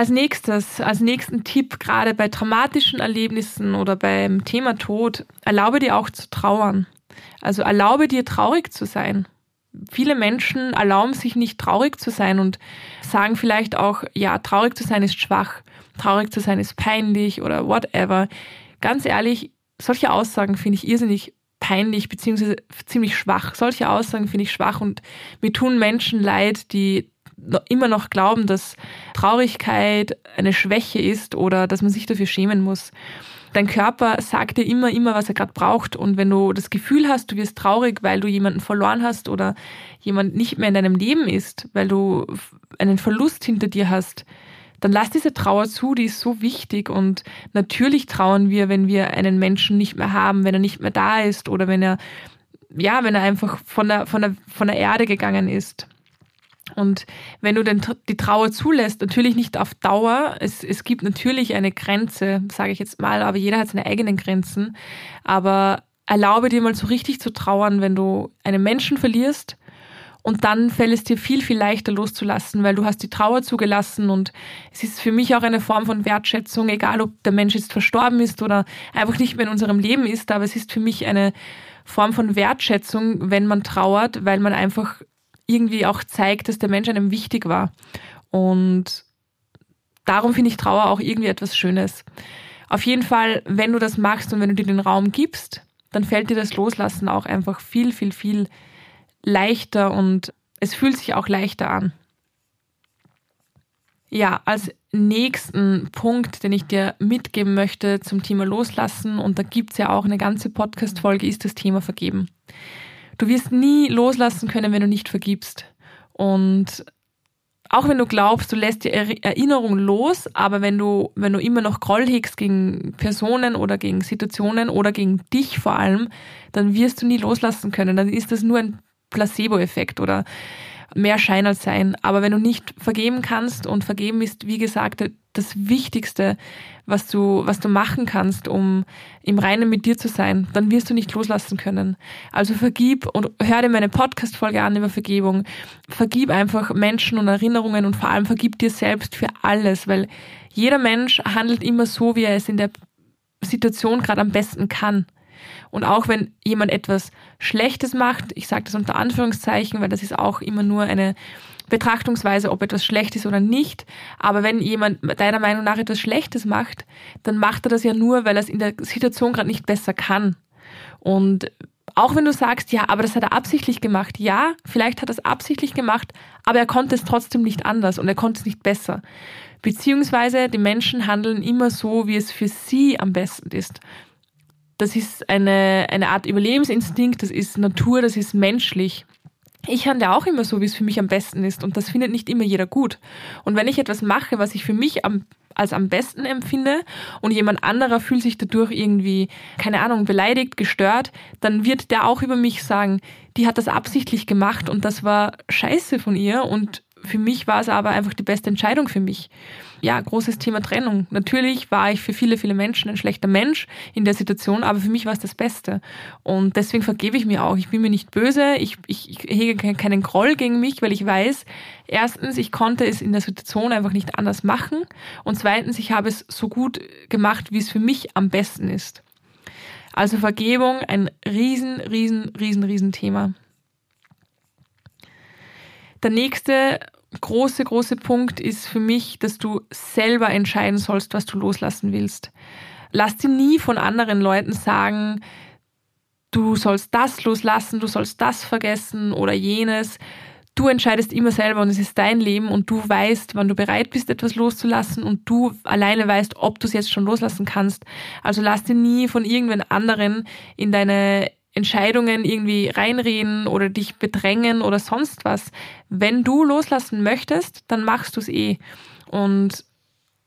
Als 0.00 0.08
nächstes, 0.08 0.80
als 0.80 1.00
nächsten 1.00 1.44
Tipp, 1.44 1.78
gerade 1.78 2.14
bei 2.14 2.28
traumatischen 2.28 3.00
Erlebnissen 3.00 3.74
oder 3.74 3.96
beim 3.96 4.46
Thema 4.46 4.78
Tod, 4.78 5.26
erlaube 5.42 5.78
dir 5.78 5.94
auch 5.94 6.08
zu 6.08 6.30
trauern. 6.30 6.86
Also 7.42 7.60
erlaube 7.60 8.08
dir 8.08 8.24
traurig 8.24 8.72
zu 8.72 8.86
sein. 8.86 9.28
Viele 9.92 10.14
Menschen 10.14 10.72
erlauben 10.72 11.12
sich 11.12 11.36
nicht 11.36 11.58
traurig 11.58 12.00
zu 12.00 12.10
sein 12.10 12.38
und 12.38 12.58
sagen 13.02 13.36
vielleicht 13.36 13.76
auch, 13.76 14.02
ja, 14.14 14.38
traurig 14.38 14.74
zu 14.74 14.84
sein 14.84 15.02
ist 15.02 15.20
schwach, 15.20 15.60
traurig 15.98 16.32
zu 16.32 16.40
sein 16.40 16.58
ist 16.58 16.76
peinlich 16.76 17.42
oder 17.42 17.66
whatever. 17.66 18.28
Ganz 18.80 19.04
ehrlich, 19.04 19.50
solche 19.78 20.10
Aussagen 20.10 20.56
finde 20.56 20.76
ich 20.76 20.88
irrsinnig 20.88 21.34
peinlich 21.60 22.08
beziehungsweise 22.08 22.56
ziemlich 22.86 23.18
schwach. 23.18 23.54
Solche 23.54 23.90
Aussagen 23.90 24.28
finde 24.28 24.44
ich 24.44 24.52
schwach 24.52 24.80
und 24.80 25.02
mir 25.42 25.52
tun 25.52 25.78
Menschen 25.78 26.22
leid, 26.22 26.72
die 26.72 27.10
immer 27.68 27.88
noch 27.88 28.10
glauben, 28.10 28.46
dass 28.46 28.76
Traurigkeit 29.14 30.16
eine 30.36 30.52
Schwäche 30.52 31.00
ist 31.00 31.34
oder 31.34 31.66
dass 31.66 31.82
man 31.82 31.90
sich 31.90 32.06
dafür 32.06 32.26
schämen 32.26 32.60
muss. 32.60 32.92
Dein 33.52 33.66
Körper 33.66 34.20
sagt 34.20 34.58
dir 34.58 34.66
immer, 34.66 34.90
immer, 34.90 35.14
was 35.14 35.28
er 35.28 35.34
gerade 35.34 35.52
braucht. 35.52 35.96
Und 35.96 36.16
wenn 36.16 36.30
du 36.30 36.52
das 36.52 36.70
Gefühl 36.70 37.08
hast, 37.08 37.32
du 37.32 37.36
wirst 37.36 37.58
traurig, 37.58 38.02
weil 38.02 38.20
du 38.20 38.28
jemanden 38.28 38.60
verloren 38.60 39.02
hast 39.02 39.28
oder 39.28 39.54
jemand 40.00 40.36
nicht 40.36 40.58
mehr 40.58 40.68
in 40.68 40.74
deinem 40.74 40.94
Leben 40.94 41.26
ist, 41.26 41.68
weil 41.72 41.88
du 41.88 42.26
einen 42.78 42.98
Verlust 42.98 43.44
hinter 43.44 43.66
dir 43.66 43.90
hast, 43.90 44.24
dann 44.78 44.92
lass 44.92 45.10
diese 45.10 45.34
Trauer 45.34 45.66
zu, 45.66 45.94
die 45.94 46.04
ist 46.04 46.20
so 46.20 46.40
wichtig. 46.40 46.90
Und 46.90 47.24
natürlich 47.52 48.06
trauern 48.06 48.50
wir, 48.50 48.68
wenn 48.68 48.86
wir 48.86 49.10
einen 49.10 49.38
Menschen 49.38 49.76
nicht 49.78 49.96
mehr 49.96 50.12
haben, 50.12 50.44
wenn 50.44 50.54
er 50.54 50.60
nicht 50.60 50.80
mehr 50.80 50.92
da 50.92 51.20
ist 51.20 51.48
oder 51.48 51.66
wenn 51.66 51.82
er, 51.82 51.98
ja, 52.76 53.02
wenn 53.02 53.16
er 53.16 53.22
einfach 53.22 53.58
von 53.64 53.88
der, 53.88 54.06
von 54.06 54.22
der, 54.22 54.34
von 54.46 54.68
der 54.68 54.76
Erde 54.76 55.06
gegangen 55.06 55.48
ist. 55.48 55.88
Und 56.76 57.06
wenn 57.40 57.54
du 57.54 57.62
den, 57.62 57.80
die 58.08 58.16
Trauer 58.16 58.50
zulässt, 58.50 59.00
natürlich 59.00 59.36
nicht 59.36 59.56
auf 59.56 59.74
Dauer, 59.74 60.36
es, 60.40 60.64
es 60.64 60.84
gibt 60.84 61.02
natürlich 61.02 61.54
eine 61.54 61.72
Grenze, 61.72 62.42
sage 62.52 62.72
ich 62.72 62.78
jetzt 62.78 63.00
mal, 63.00 63.22
aber 63.22 63.38
jeder 63.38 63.58
hat 63.58 63.68
seine 63.68 63.86
eigenen 63.86 64.16
Grenzen. 64.16 64.76
Aber 65.24 65.84
erlaube 66.06 66.48
dir 66.48 66.60
mal 66.60 66.74
so 66.74 66.86
richtig 66.86 67.20
zu 67.20 67.32
trauern, 67.32 67.80
wenn 67.80 67.94
du 67.94 68.32
einen 68.42 68.62
Menschen 68.62 68.98
verlierst 68.98 69.56
und 70.22 70.44
dann 70.44 70.70
fällt 70.70 70.92
es 70.92 71.04
dir 71.04 71.16
viel, 71.16 71.42
viel 71.42 71.56
leichter 71.56 71.92
loszulassen, 71.92 72.62
weil 72.62 72.74
du 72.74 72.84
hast 72.84 73.02
die 73.02 73.10
Trauer 73.10 73.42
zugelassen 73.42 74.10
und 74.10 74.32
es 74.72 74.82
ist 74.82 75.00
für 75.00 75.12
mich 75.12 75.34
auch 75.34 75.42
eine 75.42 75.60
Form 75.60 75.86
von 75.86 76.04
Wertschätzung, 76.04 76.68
egal 76.68 77.00
ob 77.00 77.22
der 77.22 77.32
Mensch 77.32 77.54
jetzt 77.54 77.72
verstorben 77.72 78.20
ist 78.20 78.42
oder 78.42 78.64
einfach 78.92 79.18
nicht 79.18 79.36
mehr 79.36 79.46
in 79.46 79.52
unserem 79.52 79.78
Leben 79.78 80.06
ist, 80.06 80.30
aber 80.30 80.44
es 80.44 80.56
ist 80.56 80.72
für 80.72 80.80
mich 80.80 81.06
eine 81.06 81.32
Form 81.84 82.12
von 82.12 82.36
Wertschätzung, 82.36 83.30
wenn 83.30 83.46
man 83.46 83.62
trauert, 83.62 84.24
weil 84.24 84.40
man 84.40 84.52
einfach 84.52 85.00
irgendwie 85.50 85.86
auch 85.86 86.04
zeigt, 86.04 86.48
dass 86.48 86.58
der 86.58 86.68
Mensch 86.68 86.88
einem 86.88 87.10
wichtig 87.10 87.46
war. 87.46 87.72
Und 88.30 89.04
darum 90.04 90.34
finde 90.34 90.50
ich 90.50 90.56
Trauer 90.56 90.86
auch 90.86 91.00
irgendwie 91.00 91.28
etwas 91.28 91.56
Schönes. 91.56 92.04
Auf 92.68 92.86
jeden 92.86 93.02
Fall, 93.02 93.42
wenn 93.46 93.72
du 93.72 93.78
das 93.78 93.98
machst 93.98 94.32
und 94.32 94.40
wenn 94.40 94.50
du 94.50 94.54
dir 94.54 94.66
den 94.66 94.80
Raum 94.80 95.10
gibst, 95.10 95.62
dann 95.90 96.04
fällt 96.04 96.30
dir 96.30 96.36
das 96.36 96.54
Loslassen 96.54 97.08
auch 97.08 97.26
einfach 97.26 97.60
viel, 97.60 97.92
viel, 97.92 98.12
viel 98.12 98.48
leichter 99.24 99.90
und 99.90 100.32
es 100.60 100.74
fühlt 100.74 100.96
sich 100.96 101.14
auch 101.14 101.26
leichter 101.28 101.68
an. 101.68 101.92
Ja, 104.08 104.40
als 104.44 104.72
nächsten 104.92 105.88
Punkt, 105.92 106.42
den 106.42 106.52
ich 106.52 106.64
dir 106.64 106.94
mitgeben 106.98 107.54
möchte 107.54 108.00
zum 108.00 108.22
Thema 108.22 108.44
Loslassen, 108.44 109.18
und 109.18 109.38
da 109.38 109.42
gibt 109.42 109.72
es 109.72 109.78
ja 109.78 109.90
auch 109.90 110.04
eine 110.04 110.18
ganze 110.18 110.50
Podcast-Folge, 110.50 111.26
ist 111.26 111.44
das 111.44 111.54
Thema 111.54 111.80
Vergeben. 111.80 112.28
Du 113.20 113.28
wirst 113.28 113.52
nie 113.52 113.88
loslassen 113.88 114.48
können, 114.48 114.72
wenn 114.72 114.80
du 114.80 114.88
nicht 114.88 115.10
vergibst. 115.10 115.66
Und 116.14 116.86
auch 117.68 117.86
wenn 117.86 117.98
du 117.98 118.06
glaubst, 118.06 118.50
du 118.50 118.56
lässt 118.56 118.84
die 118.84 118.92
Erinnerung 118.94 119.76
los, 119.76 120.26
aber 120.34 120.62
wenn 120.62 120.78
du, 120.78 121.12
wenn 121.16 121.34
du 121.34 121.38
immer 121.38 121.60
noch 121.60 121.80
Groll 121.80 122.06
hegst 122.06 122.38
gegen 122.38 122.94
Personen 122.96 123.56
oder 123.56 123.76
gegen 123.76 124.00
Situationen 124.00 124.70
oder 124.70 124.90
gegen 124.90 125.20
dich 125.34 125.58
vor 125.58 125.78
allem, 125.78 126.08
dann 126.52 126.72
wirst 126.72 127.02
du 127.02 127.06
nie 127.06 127.18
loslassen 127.18 127.70
können. 127.70 127.94
Dann 127.94 128.08
ist 128.08 128.32
das 128.32 128.42
nur 128.42 128.58
ein 128.58 128.78
Placebo-Effekt 129.10 130.00
oder 130.00 130.24
mehr 130.94 131.18
Schein 131.18 131.46
als 131.46 131.62
Sein. 131.62 131.96
Aber 132.02 132.22
wenn 132.22 132.32
du 132.32 132.38
nicht 132.38 132.74
vergeben 132.78 133.22
kannst 133.22 133.66
und 133.66 133.84
vergeben 133.84 134.22
ist, 134.22 134.46
wie 134.46 134.58
gesagt, 134.58 135.04
das 135.32 135.54
Wichtigste, 135.56 136.36
was 136.86 137.06
du, 137.06 137.42
was 137.46 137.60
du 137.60 137.68
machen 137.68 138.04
kannst, 138.04 138.48
um 138.48 138.84
im 139.22 139.38
Reinen 139.38 139.68
mit 139.68 139.84
dir 139.84 139.96
zu 139.96 140.08
sein, 140.08 140.48
dann 140.52 140.70
wirst 140.70 140.90
du 140.90 140.94
nicht 140.94 141.12
loslassen 141.12 141.56
können. 141.56 141.96
Also 142.32 142.54
vergib 142.54 143.06
und 143.06 143.30
hör 143.40 143.62
dir 143.62 143.68
meine 143.68 143.88
Podcast-Folge 143.88 144.62
an 144.62 144.76
über 144.76 144.88
Vergebung. 144.88 145.44
Vergib 145.88 146.30
einfach 146.30 146.74
Menschen 146.74 147.18
und 147.18 147.28
Erinnerungen 147.28 147.84
und 147.84 147.94
vor 147.94 148.08
allem 148.10 148.26
vergib 148.26 148.58
dir 148.58 148.70
selbst 148.70 149.14
für 149.14 149.28
alles, 149.42 149.86
weil 149.86 150.08
jeder 150.52 150.78
Mensch 150.78 151.20
handelt 151.20 151.62
immer 151.62 151.86
so, 151.86 152.16
wie 152.16 152.24
er 152.24 152.34
es 152.34 152.48
in 152.48 152.56
der 152.56 152.70
Situation 153.42 154.02
gerade 154.02 154.20
am 154.20 154.30
besten 154.30 154.68
kann. 154.68 155.06
Und 155.70 155.84
auch 155.84 156.08
wenn 156.08 156.32
jemand 156.44 156.70
etwas 156.70 157.10
Schlechtes 157.38 157.94
macht, 157.94 158.32
ich 158.34 158.48
sage 158.48 158.64
das 158.64 158.74
unter 158.74 158.96
Anführungszeichen, 158.96 159.80
weil 159.80 159.88
das 159.88 160.02
ist 160.02 160.18
auch 160.18 160.40
immer 160.40 160.62
nur 160.62 160.82
eine 160.82 161.14
Betrachtungsweise, 161.70 162.50
ob 162.50 162.62
etwas 162.62 162.84
schlecht 162.84 163.16
ist 163.16 163.24
oder 163.24 163.40
nicht. 163.40 163.86
Aber 164.18 164.42
wenn 164.42 164.60
jemand 164.60 164.98
deiner 165.18 165.38
Meinung 165.38 165.64
nach 165.64 165.78
etwas 165.78 165.98
Schlechtes 165.98 166.44
macht, 166.44 166.84
dann 167.22 167.38
macht 167.38 167.64
er 167.66 167.70
das 167.70 167.84
ja 167.84 167.94
nur, 167.94 168.26
weil 168.26 168.36
er 168.36 168.42
es 168.42 168.48
in 168.50 168.58
der 168.58 168.74
Situation 168.80 169.32
gerade 169.32 169.48
nicht 169.48 169.64
besser 169.64 169.94
kann. 169.94 170.36
Und 170.98 171.50
auch 171.94 172.14
wenn 172.14 172.24
du 172.24 172.32
sagst, 172.32 172.72
ja, 172.72 172.84
aber 172.88 173.02
das 173.02 173.16
hat 173.16 173.22
er 173.22 173.32
absichtlich 173.32 173.80
gemacht. 173.80 174.18
Ja, 174.18 174.52
vielleicht 174.66 175.00
hat 175.00 175.08
er 175.08 175.14
es 175.14 175.24
absichtlich 175.24 175.74
gemacht, 175.74 176.12
aber 176.44 176.58
er 176.58 176.66
konnte 176.66 176.94
es 176.94 177.04
trotzdem 177.04 177.42
nicht 177.42 177.66
anders 177.66 177.98
und 177.98 178.06
er 178.06 178.14
konnte 178.14 178.40
es 178.40 178.46
nicht 178.46 178.62
besser. 178.62 179.02
Beziehungsweise 179.62 180.48
die 180.48 180.58
Menschen 180.58 181.06
handeln 181.06 181.42
immer 181.42 181.70
so, 181.70 182.06
wie 182.06 182.16
es 182.16 182.32
für 182.32 182.48
sie 182.48 182.98
am 182.98 183.12
besten 183.12 183.50
ist 183.50 183.80
das 184.80 184.96
ist 184.96 185.28
eine, 185.28 185.86
eine 185.90 186.08
Art 186.08 186.26
Überlebensinstinkt, 186.26 187.22
das 187.22 187.30
ist 187.30 187.58
Natur, 187.58 188.00
das 188.02 188.16
ist 188.16 188.34
menschlich. 188.34 189.04
Ich 189.66 189.86
handle 189.86 190.12
auch 190.12 190.26
immer 190.26 190.44
so, 190.44 190.60
wie 190.60 190.64
es 190.64 190.74
für 190.74 190.84
mich 190.84 190.98
am 190.98 191.06
besten 191.06 191.44
ist 191.44 191.62
und 191.62 191.76
das 191.76 191.90
findet 191.90 192.10
nicht 192.10 192.30
immer 192.30 192.44
jeder 192.44 192.66
gut. 192.66 192.98
Und 193.44 193.56
wenn 193.56 193.68
ich 193.68 193.78
etwas 193.78 194.00
mache, 194.00 194.38
was 194.38 194.54
ich 194.54 194.64
für 194.64 194.72
mich 194.72 195.04
am, 195.04 195.26
als 195.54 195.74
am 195.74 195.90
besten 195.90 196.24
empfinde 196.24 196.80
und 197.20 197.32
jemand 197.32 197.62
anderer 197.62 198.00
fühlt 198.00 198.22
sich 198.22 198.38
dadurch 198.38 198.70
irgendwie, 198.70 199.28
keine 199.58 199.80
Ahnung, 199.80 200.06
beleidigt, 200.06 200.56
gestört, 200.56 201.12
dann 201.40 201.66
wird 201.66 201.90
der 201.90 202.06
auch 202.06 202.22
über 202.22 202.36
mich 202.36 202.62
sagen, 202.62 203.00
die 203.36 203.46
hat 203.46 203.58
das 203.58 203.68
absichtlich 203.68 204.26
gemacht 204.26 204.70
und 204.70 204.86
das 204.86 205.04
war 205.04 205.32
scheiße 205.50 205.98
von 205.98 206.16
ihr 206.16 206.44
und 206.44 206.82
für 207.04 207.18
mich 207.18 207.46
war 207.46 207.60
es 207.60 207.68
aber 207.68 207.90
einfach 207.90 208.14
die 208.14 208.22
beste 208.22 208.50
Entscheidung 208.50 208.88
für 208.88 209.00
mich. 209.00 209.30
Ja, 209.82 209.98
großes 209.98 210.38
Thema 210.38 210.60
Trennung. 210.60 211.06
Natürlich 211.10 211.70
war 211.70 211.90
ich 211.90 212.02
für 212.02 212.12
viele, 212.12 212.36
viele 212.36 212.52
Menschen 212.52 212.90
ein 212.90 212.98
schlechter 212.98 213.28
Mensch 213.28 213.66
in 213.94 214.04
der 214.04 214.12
Situation, 214.12 214.62
aber 214.62 214.78
für 214.78 214.90
mich 214.90 215.06
war 215.06 215.14
es 215.14 215.18
das 215.18 215.34
Beste. 215.34 215.80
Und 216.22 216.56
deswegen 216.56 216.82
vergebe 216.82 217.16
ich 217.16 217.24
mir 217.24 217.44
auch. 217.44 217.56
Ich 217.56 217.68
bin 217.68 217.80
mir 217.80 217.88
nicht 217.88 218.10
böse, 218.10 218.56
ich, 218.56 218.76
ich, 218.86 219.08
ich 219.08 219.34
hege 219.34 219.74
keinen 219.74 220.02
Groll 220.02 220.36
gegen 220.36 220.60
mich, 220.60 220.82
weil 220.82 220.92
ich 220.92 221.06
weiß, 221.06 221.46
erstens, 221.86 222.36
ich 222.36 222.52
konnte 222.52 222.84
es 222.84 223.00
in 223.00 223.12
der 223.12 223.22
Situation 223.22 223.72
einfach 223.72 223.92
nicht 223.92 224.18
anders 224.18 224.42
machen. 224.42 224.82
Und 225.24 225.36
zweitens, 225.36 225.78
ich 225.78 225.92
habe 225.92 226.08
es 226.08 226.26
so 226.28 226.48
gut 226.48 226.78
gemacht, 227.08 227.50
wie 227.50 227.58
es 227.58 227.70
für 227.70 227.80
mich 227.80 228.14
am 228.16 228.28
besten 228.28 228.68
ist. 228.68 229.02
Also 229.92 230.18
Vergebung, 230.18 230.80
ein 230.80 231.10
riesen, 231.26 231.80
riesen, 231.80 232.32
riesen, 232.38 232.64
riesen 232.64 232.92
Thema. 232.92 233.32
Der 236.02 236.10
nächste 236.10 236.80
große, 237.20 237.64
große 237.64 237.96
Punkt 237.96 238.40
ist 238.40 238.66
für 238.66 238.80
mich, 238.80 239.18
dass 239.18 239.38
du 239.38 239.60
selber 239.70 240.30
entscheiden 240.30 240.78
sollst, 240.78 241.12
was 241.12 241.26
du 241.26 241.38
loslassen 241.38 241.92
willst. 241.92 242.30
Lass 242.92 243.16
dir 243.16 243.28
nie 243.28 243.58
von 243.58 243.78
anderen 243.78 244.20
Leuten 244.20 244.52
sagen, 244.52 245.20
du 246.30 246.56
sollst 246.56 246.94
das 246.94 247.24
loslassen, 247.24 247.80
du 247.80 247.86
sollst 247.86 248.20
das 248.20 248.44
vergessen 248.44 249.12
oder 249.12 249.32
jenes. 249.32 249.98
Du 250.54 250.68
entscheidest 250.68 251.12
immer 251.12 251.30
selber 251.30 251.62
und 251.62 251.68
es 251.68 251.78
ist 251.78 251.96
dein 251.96 252.20
Leben 252.20 252.48
und 252.48 252.68
du 252.68 252.82
weißt, 252.86 253.34
wann 253.34 253.48
du 253.48 253.54
bereit 253.54 253.90
bist, 253.90 254.10
etwas 254.10 254.34
loszulassen 254.34 255.04
und 255.04 255.28
du 255.28 255.52
alleine 255.64 256.06
weißt, 256.06 256.36
ob 256.36 256.58
du 256.58 256.66
es 256.66 256.72
jetzt 256.72 256.90
schon 256.90 257.04
loslassen 257.04 257.46
kannst. 257.46 257.84
Also 258.22 258.42
lass 258.42 258.64
dir 258.64 258.74
nie 258.74 259.08
von 259.08 259.24
irgendwen 259.24 259.62
anderen 259.62 260.26
in 260.56 260.72
deine 260.72 261.30
Entscheidungen 261.52 262.24
irgendwie 262.24 262.68
reinreden 262.68 263.46
oder 263.46 263.68
dich 263.68 263.96
bedrängen 263.96 264.62
oder 264.62 264.78
sonst 264.78 265.24
was. 265.24 265.50
Wenn 265.88 266.22
du 266.22 266.44
loslassen 266.44 267.02
möchtest, 267.02 267.64
dann 267.68 267.84
machst 267.84 268.16
du 268.16 268.20
es 268.20 268.28
eh. 268.28 268.58
Und 269.10 269.64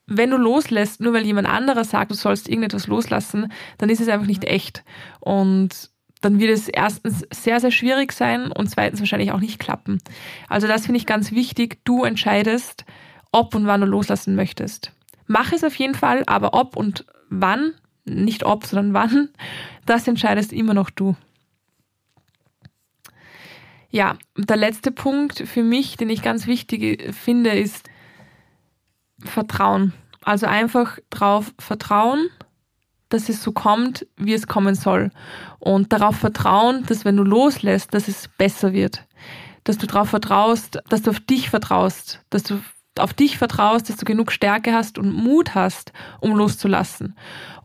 wenn 0.06 0.32
du 0.32 0.38
loslässt, 0.38 1.00
nur 1.00 1.14
weil 1.14 1.26
jemand 1.26 1.48
anderer 1.48 1.86
sagt, 1.86 2.12
du 2.12 2.16
sollst 2.16 2.50
irgendetwas 2.50 2.88
loslassen, 2.88 3.52
dann 3.78 3.90
ist 3.90 4.02
es 4.02 4.10
einfach 4.10 4.28
nicht 4.28 4.44
echt. 4.44 4.84
Und 5.22 5.90
dann 6.22 6.40
wird 6.40 6.52
es 6.52 6.68
erstens 6.68 7.26
sehr, 7.32 7.60
sehr 7.60 7.72
schwierig 7.72 8.12
sein 8.12 8.52
und 8.52 8.70
zweitens 8.70 9.00
wahrscheinlich 9.00 9.32
auch 9.32 9.40
nicht 9.40 9.60
klappen. 9.60 10.00
Also 10.50 10.68
das 10.68 10.86
finde 10.86 10.98
ich 10.98 11.06
ganz 11.06 11.32
wichtig. 11.32 11.80
Du 11.86 12.04
entscheidest, 12.04 12.86
ob 13.32 13.56
und 13.56 13.66
wann 13.66 13.82
du 13.82 13.88
loslassen 13.88 14.36
möchtest. 14.36 14.92
Mach 15.28 15.52
es 15.52 15.64
auf 15.64 15.76
jeden 15.76 15.96
Fall, 15.96 16.24
aber 16.28 16.54
ob 16.54 16.76
und 16.76 17.06
wann 17.30 17.74
nicht 18.06 18.44
ob, 18.44 18.66
sondern 18.66 18.94
wann, 18.94 19.30
das 19.86 20.08
entscheidest 20.08 20.54
immer 20.54 20.74
noch 20.74 20.90
du. 20.90 21.16
Ja, 23.90 24.18
der 24.36 24.58
letzte 24.58 24.92
Punkt 24.92 25.48
für 25.48 25.64
mich, 25.64 25.98
den 25.98 26.10
ich 26.10 26.24
ganz 26.24 26.48
wichtig 26.48 27.14
finde, 27.14 27.52
ist 27.52 27.90
Vertrauen. 29.20 29.94
Also 30.24 30.48
einfach 30.48 30.98
drauf 31.10 31.54
vertrauen, 31.60 32.30
dass 33.10 33.30
es 33.30 33.44
so 33.44 33.52
kommt, 33.52 34.08
wie 34.18 34.34
es 34.34 34.48
kommen 34.48 34.74
soll. 34.74 35.12
Und 35.60 35.94
darauf 35.94 36.16
vertrauen, 36.16 36.84
dass 36.88 37.06
wenn 37.06 37.18
du 37.18 37.24
loslässt, 37.24 37.94
dass 37.94 38.08
es 38.08 38.30
besser 38.38 38.74
wird. 38.74 39.06
Dass 39.64 39.78
du 39.78 39.86
darauf 39.86 40.10
vertraust, 40.10 40.80
dass 40.90 41.04
du 41.04 41.12
auf 41.12 41.20
dich 41.20 41.52
vertraust, 41.52 42.20
dass 42.32 42.44
du 42.44 42.60
auf 42.98 43.14
dich 43.14 43.38
vertraust, 43.38 43.90
dass 43.90 43.98
du 43.98 44.06
genug 44.06 44.32
Stärke 44.32 44.74
hast 44.74 44.98
und 44.98 45.12
Mut 45.12 45.56
hast, 45.56 45.94
um 46.20 46.36
loszulassen 46.36 47.16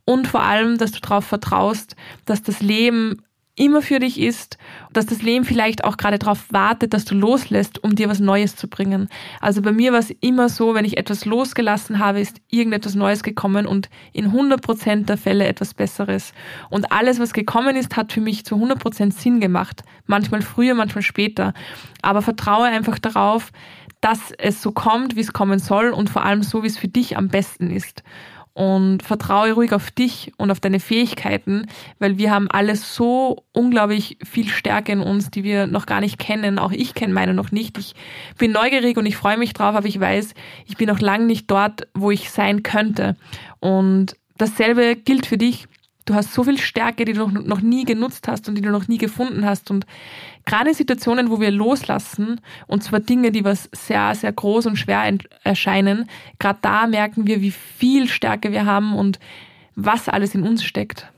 und 0.08 0.26
vor 0.26 0.42
allem, 0.42 0.78
dass 0.78 0.92
du 0.92 1.00
darauf 1.00 1.26
vertraust, 1.26 1.94
dass 2.24 2.42
das 2.42 2.62
Leben 2.62 3.22
immer 3.56 3.82
für 3.82 3.98
dich 3.98 4.18
ist, 4.18 4.56
dass 4.90 5.04
das 5.04 5.20
Leben 5.20 5.44
vielleicht 5.44 5.84
auch 5.84 5.98
gerade 5.98 6.18
darauf 6.18 6.50
wartet, 6.50 6.94
dass 6.94 7.04
du 7.04 7.14
loslässt, 7.14 7.84
um 7.84 7.94
dir 7.94 8.08
was 8.08 8.18
Neues 8.18 8.56
zu 8.56 8.68
bringen. 8.68 9.10
Also 9.42 9.60
bei 9.60 9.70
mir 9.70 9.92
war 9.92 9.98
es 9.98 10.10
immer 10.22 10.48
so, 10.48 10.72
wenn 10.72 10.86
ich 10.86 10.96
etwas 10.96 11.26
losgelassen 11.26 11.98
habe, 11.98 12.20
ist 12.20 12.40
irgendetwas 12.48 12.94
Neues 12.94 13.22
gekommen 13.22 13.66
und 13.66 13.90
in 14.14 14.32
100% 14.32 15.04
der 15.04 15.18
Fälle 15.18 15.46
etwas 15.46 15.74
Besseres. 15.74 16.32
Und 16.70 16.90
alles, 16.90 17.20
was 17.20 17.34
gekommen 17.34 17.76
ist, 17.76 17.94
hat 17.94 18.10
für 18.10 18.22
mich 18.22 18.46
zu 18.46 18.54
100% 18.54 19.12
Sinn 19.12 19.40
gemacht. 19.40 19.82
Manchmal 20.06 20.40
früher, 20.40 20.74
manchmal 20.74 21.02
später. 21.02 21.52
Aber 22.00 22.22
vertraue 22.22 22.68
einfach 22.68 22.98
darauf, 22.98 23.52
dass 24.00 24.32
es 24.38 24.62
so 24.62 24.72
kommt, 24.72 25.16
wie 25.16 25.20
es 25.20 25.34
kommen 25.34 25.58
soll 25.58 25.90
und 25.90 26.08
vor 26.08 26.24
allem 26.24 26.42
so, 26.42 26.62
wie 26.62 26.68
es 26.68 26.78
für 26.78 26.88
dich 26.88 27.18
am 27.18 27.28
besten 27.28 27.70
ist. 27.70 28.02
Und 28.58 29.04
vertraue 29.04 29.52
ruhig 29.52 29.72
auf 29.72 29.92
dich 29.92 30.32
und 30.36 30.50
auf 30.50 30.58
deine 30.58 30.80
Fähigkeiten, 30.80 31.66
weil 32.00 32.18
wir 32.18 32.32
haben 32.32 32.50
alle 32.50 32.74
so 32.74 33.44
unglaublich 33.52 34.18
viel 34.24 34.48
Stärke 34.48 34.90
in 34.90 34.98
uns, 34.98 35.30
die 35.30 35.44
wir 35.44 35.68
noch 35.68 35.86
gar 35.86 36.00
nicht 36.00 36.18
kennen. 36.18 36.58
Auch 36.58 36.72
ich 36.72 36.94
kenne 36.94 37.14
meine 37.14 37.34
noch 37.34 37.52
nicht. 37.52 37.78
Ich 37.78 37.94
bin 38.36 38.50
neugierig 38.50 38.96
und 38.96 39.06
ich 39.06 39.16
freue 39.16 39.38
mich 39.38 39.52
drauf, 39.52 39.76
aber 39.76 39.86
ich 39.86 40.00
weiß, 40.00 40.34
ich 40.66 40.76
bin 40.76 40.88
noch 40.88 40.98
lange 40.98 41.26
nicht 41.26 41.48
dort, 41.48 41.86
wo 41.94 42.10
ich 42.10 42.30
sein 42.30 42.64
könnte. 42.64 43.14
Und 43.60 44.16
dasselbe 44.38 44.96
gilt 44.96 45.26
für 45.26 45.38
dich. 45.38 45.68
Du 46.08 46.14
hast 46.14 46.32
so 46.32 46.42
viel 46.42 46.56
Stärke, 46.56 47.04
die 47.04 47.12
du 47.12 47.28
noch 47.28 47.60
nie 47.60 47.84
genutzt 47.84 48.28
hast 48.28 48.48
und 48.48 48.54
die 48.54 48.62
du 48.62 48.70
noch 48.70 48.88
nie 48.88 48.96
gefunden 48.96 49.44
hast. 49.44 49.70
Und 49.70 49.84
gerade 50.46 50.70
in 50.70 50.74
Situationen, 50.74 51.28
wo 51.28 51.38
wir 51.38 51.50
loslassen, 51.50 52.40
und 52.66 52.82
zwar 52.82 53.00
Dinge, 53.00 53.30
die 53.30 53.44
was 53.44 53.68
sehr, 53.72 54.14
sehr 54.14 54.32
groß 54.32 54.64
und 54.64 54.76
schwer 54.76 55.18
erscheinen, 55.44 56.08
gerade 56.38 56.60
da 56.62 56.86
merken 56.86 57.26
wir, 57.26 57.42
wie 57.42 57.50
viel 57.50 58.08
Stärke 58.08 58.52
wir 58.52 58.64
haben 58.64 58.96
und 58.96 59.18
was 59.74 60.08
alles 60.08 60.34
in 60.34 60.44
uns 60.44 60.64
steckt. 60.64 61.12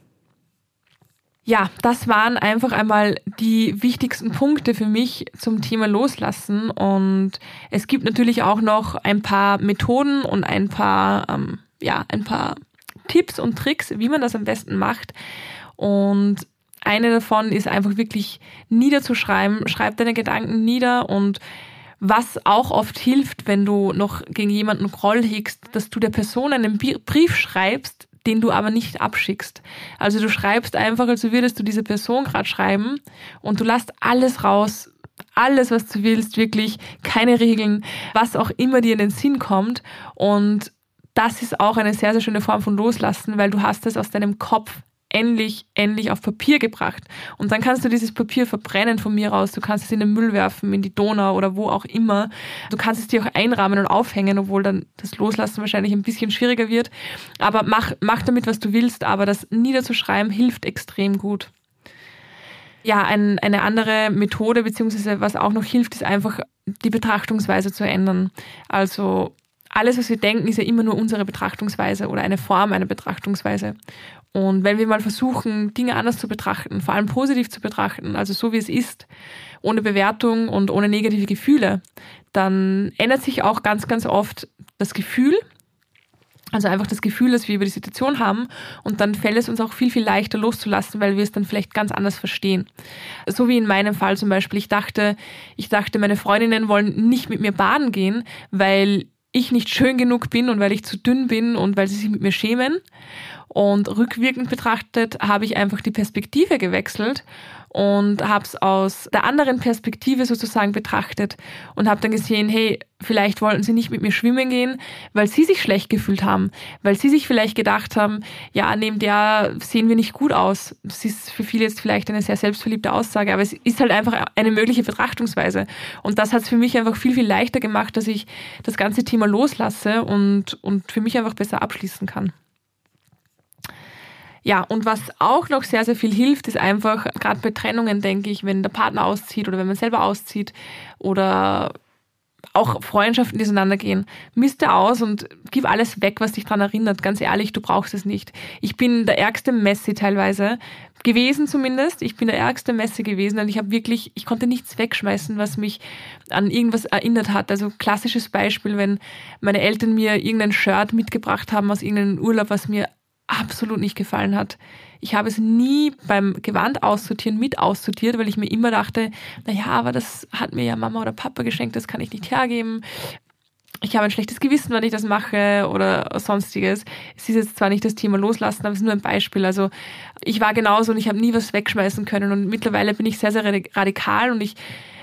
Ja, 1.45 1.71
das 1.83 2.09
waren 2.09 2.37
einfach 2.37 2.73
einmal 2.73 3.15
die 3.39 3.81
wichtigsten 3.85 4.33
Punkte 4.33 4.75
für 4.75 4.87
mich 4.87 5.27
zum 5.39 5.61
Thema 5.61 5.87
Loslassen. 5.87 6.69
Und 6.69 7.39
es 7.71 7.87
gibt 7.87 8.05
natürlich 8.05 8.43
auch 8.43 8.61
noch 8.61 8.97
ein 8.97 9.23
paar 9.23 9.61
Methoden 9.61 10.23
und 10.23 10.43
ein 10.43 10.69
paar, 10.69 11.29
ähm, 11.29 11.61
ja, 11.81 12.05
ein 12.09 12.25
paar 12.25 12.57
Tipps 13.11 13.41
und 13.41 13.59
Tricks, 13.59 13.93
wie 13.97 14.09
man 14.09 14.21
das 14.21 14.37
am 14.37 14.45
besten 14.45 14.77
macht. 14.77 15.13
Und 15.75 16.37
eine 16.83 17.11
davon 17.11 17.51
ist 17.51 17.67
einfach 17.67 17.97
wirklich 17.97 18.41
niederzuschreiben. 18.69 19.67
Schreib 19.69 19.97
deine 19.97 20.15
Gedanken 20.15 20.65
nieder 20.65 21.11
und 21.11 21.41
was 21.99 22.47
auch 22.47 22.71
oft 22.71 22.99
hilft, 22.99 23.47
wenn 23.47 23.67
du 23.67 23.93
noch 23.93 24.23
gegen 24.27 24.51
jemanden 24.51 24.91
Groll 24.91 25.23
hegst, 25.23 25.61
dass 25.73 25.91
du 25.91 26.01
der 26.01 26.09
Person 26.11 26.53
einen 26.53 26.79
Brief 26.79 27.37
schreibst, 27.37 28.09
den 28.27 28.41
du 28.41 28.53
aber 28.53 28.71
nicht 28.71 29.01
abschickst. 29.01 29.61
Also 29.99 30.21
du 30.21 30.29
schreibst 30.29 30.77
einfach, 30.77 31.09
als 31.09 31.25
würdest 31.25 31.59
du 31.59 31.63
diese 31.63 31.83
Person 31.83 32.25
gerade 32.25 32.49
schreiben 32.49 33.01
und 33.43 33.61
du 33.61 33.65
lässt 33.65 33.93
alles 34.01 34.45
raus, 34.45 34.91
alles, 35.35 35.71
was 35.71 35.87
du 35.87 36.03
willst, 36.03 36.37
wirklich 36.37 36.79
keine 37.03 37.41
Regeln, 37.41 37.85
was 38.15 38.37
auch 38.37 38.51
immer 38.57 38.81
dir 38.81 38.93
in 38.93 38.99
den 38.99 39.11
Sinn 39.11 39.39
kommt. 39.39 39.83
Und 40.15 40.73
das 41.21 41.43
ist 41.43 41.61
auch 41.61 41.77
eine 41.77 41.93
sehr, 41.93 42.13
sehr 42.13 42.23
schöne 42.23 42.41
Form 42.41 42.63
von 42.63 42.79
Loslassen, 42.79 43.37
weil 43.37 43.51
du 43.51 43.61
hast 43.61 43.85
es 43.85 43.99
aus 43.99 44.09
deinem 44.09 44.39
Kopf 44.39 44.81
endlich, 45.11 45.67
endlich 45.75 46.11
auf 46.11 46.23
Papier 46.23 46.59
gebracht. 46.59 47.03
Und 47.37 47.53
dann 47.53 47.61
kannst 47.61 47.85
du 47.85 47.91
dieses 47.91 48.15
Papier 48.15 48.47
verbrennen 48.47 48.99
von 48.99 49.15
mir 49.15 49.35
aus. 49.35 49.53
Du 49.53 49.61
kannst 49.61 49.85
es 49.85 49.93
in 49.93 50.01
den 50.01 50.15
Müll 50.15 50.33
werfen, 50.33 50.73
in 50.73 50.81
die 50.81 50.95
Donau 50.95 51.37
oder 51.37 51.57
wo 51.57 51.69
auch 51.69 51.85
immer. 51.85 52.31
Du 52.71 52.79
kannst 52.79 53.03
es 53.03 53.09
dir 53.09 53.23
auch 53.23 53.35
einrahmen 53.35 53.79
und 53.79 53.87
aufhängen, 53.87 54.39
obwohl 54.39 54.63
dann 54.63 54.87
das 54.97 55.19
Loslassen 55.19 55.59
wahrscheinlich 55.61 55.93
ein 55.93 56.01
bisschen 56.01 56.31
schwieriger 56.31 56.71
wird. 56.71 56.91
Aber 57.39 57.65
mach, 57.65 57.93
mach 58.01 58.23
damit, 58.23 58.47
was 58.47 58.59
du 58.59 58.73
willst. 58.73 59.05
Aber 59.05 59.27
das 59.27 59.47
niederzuschreiben 59.51 60.33
hilft 60.33 60.65
extrem 60.65 61.19
gut. 61.19 61.51
Ja, 62.83 63.05
ein, 63.05 63.39
eine 63.41 63.61
andere 63.61 64.09
Methode, 64.09 64.63
beziehungsweise 64.63 65.21
was 65.21 65.37
auch 65.37 65.53
noch 65.53 65.65
hilft, 65.65 65.95
ist 65.95 66.03
einfach 66.03 66.41
die 66.65 66.89
Betrachtungsweise 66.89 67.71
zu 67.71 67.85
ändern. 67.85 68.31
Also 68.69 69.35
alles, 69.71 69.97
was 69.97 70.11
wir 70.11 70.17
denken, 70.17 70.49
ist 70.49 70.59
ja 70.59 70.65
immer 70.65 70.83
nur 70.83 70.97
unsere 70.97 71.25
Betrachtungsweise 71.25 72.09
oder 72.09 72.23
eine 72.23 72.39
Form 72.39 72.73
einer 72.73 72.87
Betrachtungsweise. 72.87 73.75
Und 74.33 74.65
wenn 74.65 74.79
wir 74.79 74.87
mal 74.87 75.01
versuchen, 75.01 75.75
Dinge 75.75 75.97
anders 75.97 76.19
zu 76.19 76.29
betrachten, 76.29 76.81
vor 76.81 76.95
allem 76.95 77.07
positiv 77.07 77.51
zu 77.51 77.61
betrachten, 77.61 78.15
also 78.15 78.33
so 78.33 78.53
wie 78.53 78.59
es 78.59 78.69
ist, 78.69 79.07
ohne 79.63 79.83
Bewertung 79.83 80.49
und 80.49 80.71
ohne 80.71 80.89
negative 80.89 81.27
Gefühle, 81.27 81.83
dann 82.33 82.93
ändert 82.99 83.23
sich 83.23 83.43
auch 83.43 83.63
ganz, 83.63 83.89
ganz 83.89 84.07
oft 84.07 84.49
das 84.79 84.95
Gefühl. 84.95 85.39
Also 86.53 86.67
einfach 86.67 86.89
das 86.89 87.01
Gefühl, 87.01 87.31
das 87.31 87.47
wir 87.47 87.55
über 87.55 87.65
die 87.65 87.71
Situation 87.71 88.19
haben 88.19 88.49
und 88.83 89.01
dann 89.01 89.15
fällt 89.15 89.37
es 89.37 89.49
uns 89.49 89.61
auch 89.61 89.73
viel, 89.73 89.89
viel 89.89 90.03
leichter 90.03 90.37
loszulassen, 90.37 91.01
weil 91.01 91.17
wir 91.17 91.23
es 91.23 91.31
dann 91.31 91.45
vielleicht 91.45 91.73
ganz 91.75 91.93
anders 91.93 92.19
verstehen. 92.19 92.69
So 93.29 93.47
wie 93.47 93.57
in 93.57 93.69
meinem 93.69 93.95
Fall 93.95 94.17
zum 94.17 94.29
Beispiel. 94.29 94.59
Ich 94.59 94.69
dachte, 94.69 95.15
ich 95.57 95.69
dachte, 95.69 96.01
meine 96.01 96.17
Freundinnen 96.17 96.67
wollen 96.67 97.09
nicht 97.09 97.31
mit 97.31 97.41
mir 97.41 97.53
baden 97.53 97.93
gehen, 97.93 98.25
weil 98.51 99.07
ich 99.33 99.53
nicht 99.53 99.69
schön 99.69 99.97
genug 99.97 100.31
bin 100.31 100.49
und 100.49 100.61
weil 100.61 100.73
ich 100.73 100.85
zu 100.85 100.97
dünn 100.97 101.29
bin 101.29 101.57
und 101.57 101.77
weil 101.77 101.89
sie 101.89 101.97
sich 101.97 102.09
mit 102.09 102.21
mir 102.21 102.33
schämen. 102.33 102.81
Und 103.49 103.89
rückwirkend 103.89 104.49
betrachtet 104.49 105.19
habe 105.21 105.45
ich 105.45 105.57
einfach 105.57 105.81
die 105.81 105.91
Perspektive 105.91 106.59
gewechselt 106.59 107.25
und 107.73 108.27
habe 108.27 108.45
es 108.45 108.61
aus 108.61 109.09
der 109.13 109.25
anderen 109.25 109.61
Perspektive 109.61 110.27
sozusagen 110.27 110.73
betrachtet 110.73 111.37
und 111.77 111.89
habe 111.89 112.01
dann 112.01 112.11
gesehen, 112.11 112.49
hey, 112.49 112.81
vielleicht 113.01 113.41
wollten 113.43 113.63
sie 113.63 113.73
nicht 113.73 113.91
mit 113.91 114.03
mir 114.03 114.11
schwimmen 114.11 114.51
gehen, 114.51 114.81
weil 115.13 115.29
sie 115.29 115.45
sich 115.45 115.63
schlecht 115.63 115.89
gefühlt 115.89 116.25
haben, 116.25 116.51
weil 116.83 116.97
sie 116.97 117.09
sich 117.09 117.29
vielleicht 117.29 117.55
gedacht 117.55 117.97
haben, 117.97 118.21
ja, 118.53 118.75
neben 118.75 118.99
der 118.99 119.55
sehen 119.61 119.89
wir 119.89 119.95
nicht 119.97 120.13
gut 120.13 120.33
aus. 120.33 120.75
Das 120.83 121.05
ist 121.05 121.31
für 121.31 121.45
viele 121.45 121.65
jetzt 121.65 121.81
vielleicht 121.81 122.11
eine 122.11 122.23
sehr 122.23 122.37
selbstverliebte 122.37 122.93
Aussage, 122.93 123.33
aber 123.33 123.43
es 123.43 123.53
ist 123.53 123.81
halt 123.81 123.93
einfach 123.93 124.27
eine 124.35 124.51
mögliche 124.51 124.83
Betrachtungsweise. 124.83 125.67
Und 126.03 126.19
das 126.19 126.33
hat 126.33 126.43
es 126.43 126.49
für 126.49 126.57
mich 126.57 126.77
einfach 126.77 126.97
viel, 126.97 127.15
viel 127.15 127.27
leichter 127.27 127.61
gemacht, 127.61 127.97
dass 127.97 128.09
ich 128.09 128.27
das 128.65 128.77
ganze 128.77 129.05
Thema 129.05 129.27
loslasse 129.27 130.05
und, 130.05 130.59
und 130.63 130.91
für 130.91 131.01
mich 131.01 131.17
einfach 131.17 131.35
besser 131.35 131.63
abschließen 131.63 132.09
kann. 132.09 132.33
Ja, 134.43 134.63
und 134.63 134.85
was 134.85 135.01
auch 135.19 135.49
noch 135.49 135.65
sehr, 135.65 135.85
sehr 135.85 135.97
viel 135.97 136.13
hilft, 136.13 136.49
ist 136.49 136.57
einfach, 136.57 137.07
gerade 137.21 137.41
bei 137.41 137.51
Trennungen, 137.51 138.01
denke 138.01 138.31
ich, 138.31 138.45
wenn 138.45 138.63
der 138.63 138.71
Partner 138.71 139.05
auszieht 139.05 139.49
oder 139.49 139.59
wenn 139.59 139.67
man 139.67 139.77
selber 139.77 140.03
auszieht 140.03 140.53
oder 140.99 141.73
auch 142.53 142.83
Freundschaften, 142.83 143.39
die 143.39 143.45
auseinandergehen, 143.45 144.07
misste 144.35 144.73
aus 144.73 145.03
und 145.03 145.29
gib 145.51 145.69
alles 145.69 146.01
weg, 146.01 146.21
was 146.21 146.33
dich 146.33 146.45
daran 146.45 146.63
erinnert. 146.63 147.03
Ganz 147.03 147.21
ehrlich, 147.21 147.53
du 147.53 147.61
brauchst 147.61 147.95
es 147.95 148.05
nicht. 148.05 148.33
Ich 148.61 148.77
bin 148.77 149.07
der 149.07 149.19
ärgste 149.19 149.53
Messi 149.53 149.95
teilweise 149.95 150.59
gewesen 151.05 151.47
zumindest. 151.47 152.03
Ich 152.03 152.17
bin 152.17 152.29
der 152.29 152.39
ärgste 152.39 152.73
Messe 152.73 153.03
gewesen 153.03 153.39
und 153.39 153.49
ich 153.49 153.59
habe 153.59 153.71
wirklich, 153.71 154.13
ich 154.15 154.27
konnte 154.27 154.47
nichts 154.47 154.79
wegschmeißen, 154.79 155.37
was 155.37 155.57
mich 155.57 155.81
an 156.31 156.51
irgendwas 156.51 156.87
erinnert 156.87 157.31
hat. 157.31 157.51
Also 157.51 157.71
klassisches 157.79 158.29
Beispiel, 158.29 158.77
wenn 158.77 158.99
meine 159.41 159.61
Eltern 159.61 159.95
mir 159.95 160.17
irgendein 160.17 160.53
Shirt 160.53 160.93
mitgebracht 160.93 161.53
haben 161.53 161.71
aus 161.71 161.83
irgendeinem 161.83 162.19
Urlaub, 162.19 162.51
was 162.51 162.69
mir 162.69 162.89
absolut 163.31 163.79
nicht 163.81 163.97
gefallen 163.97 164.37
hat. 164.37 164.59
Ich 165.01 165.15
habe 165.15 165.29
es 165.29 165.39
nie 165.39 165.93
beim 166.07 166.37
Gewand 166.43 166.83
aussortieren 166.83 167.39
mit 167.39 167.59
aussortiert, 167.59 168.19
weil 168.19 168.29
ich 168.29 168.37
mir 168.37 168.51
immer 168.51 168.71
dachte, 168.71 169.11
na 169.47 169.53
ja, 169.53 169.67
aber 169.67 169.93
das 169.93 170.29
hat 170.33 170.55
mir 170.55 170.65
ja 170.65 170.77
Mama 170.77 171.01
oder 171.01 171.13
Papa 171.13 171.43
geschenkt, 171.43 171.77
das 171.77 171.89
kann 171.89 172.01
ich 172.01 172.13
nicht 172.13 172.31
hergeben. 172.31 172.83
Ich 173.83 173.97
habe 173.97 174.05
ein 174.05 174.11
schlechtes 174.11 174.41
Gewissen, 174.41 174.73
wenn 174.73 174.83
ich 174.83 174.93
das 174.93 175.05
mache 175.05 175.67
oder 175.73 176.07
sonstiges. 176.21 176.85
Es 177.17 177.31
ist 177.31 177.37
jetzt 177.37 177.57
zwar 177.57 177.71
nicht 177.71 177.85
das 177.85 177.95
Thema 177.95 178.19
loslassen, 178.19 178.67
aber 178.67 178.73
es 178.73 178.81
ist 178.81 178.85
nur 178.85 178.93
ein 178.93 179.01
Beispiel. 179.01 179.47
Also 179.47 179.71
ich 180.23 180.41
war 180.41 180.53
genauso 180.53 180.93
und 180.93 180.99
ich 180.99 181.09
habe 181.09 181.19
nie 181.19 181.33
was 181.33 181.55
wegschmeißen 181.55 182.05
können 182.05 182.31
und 182.31 182.47
mittlerweile 182.47 182.93
bin 182.93 183.07
ich 183.07 183.19
sehr, 183.19 183.33
sehr 183.33 183.45
radikal 183.75 184.33
und 184.33 184.43
ich 184.43 184.55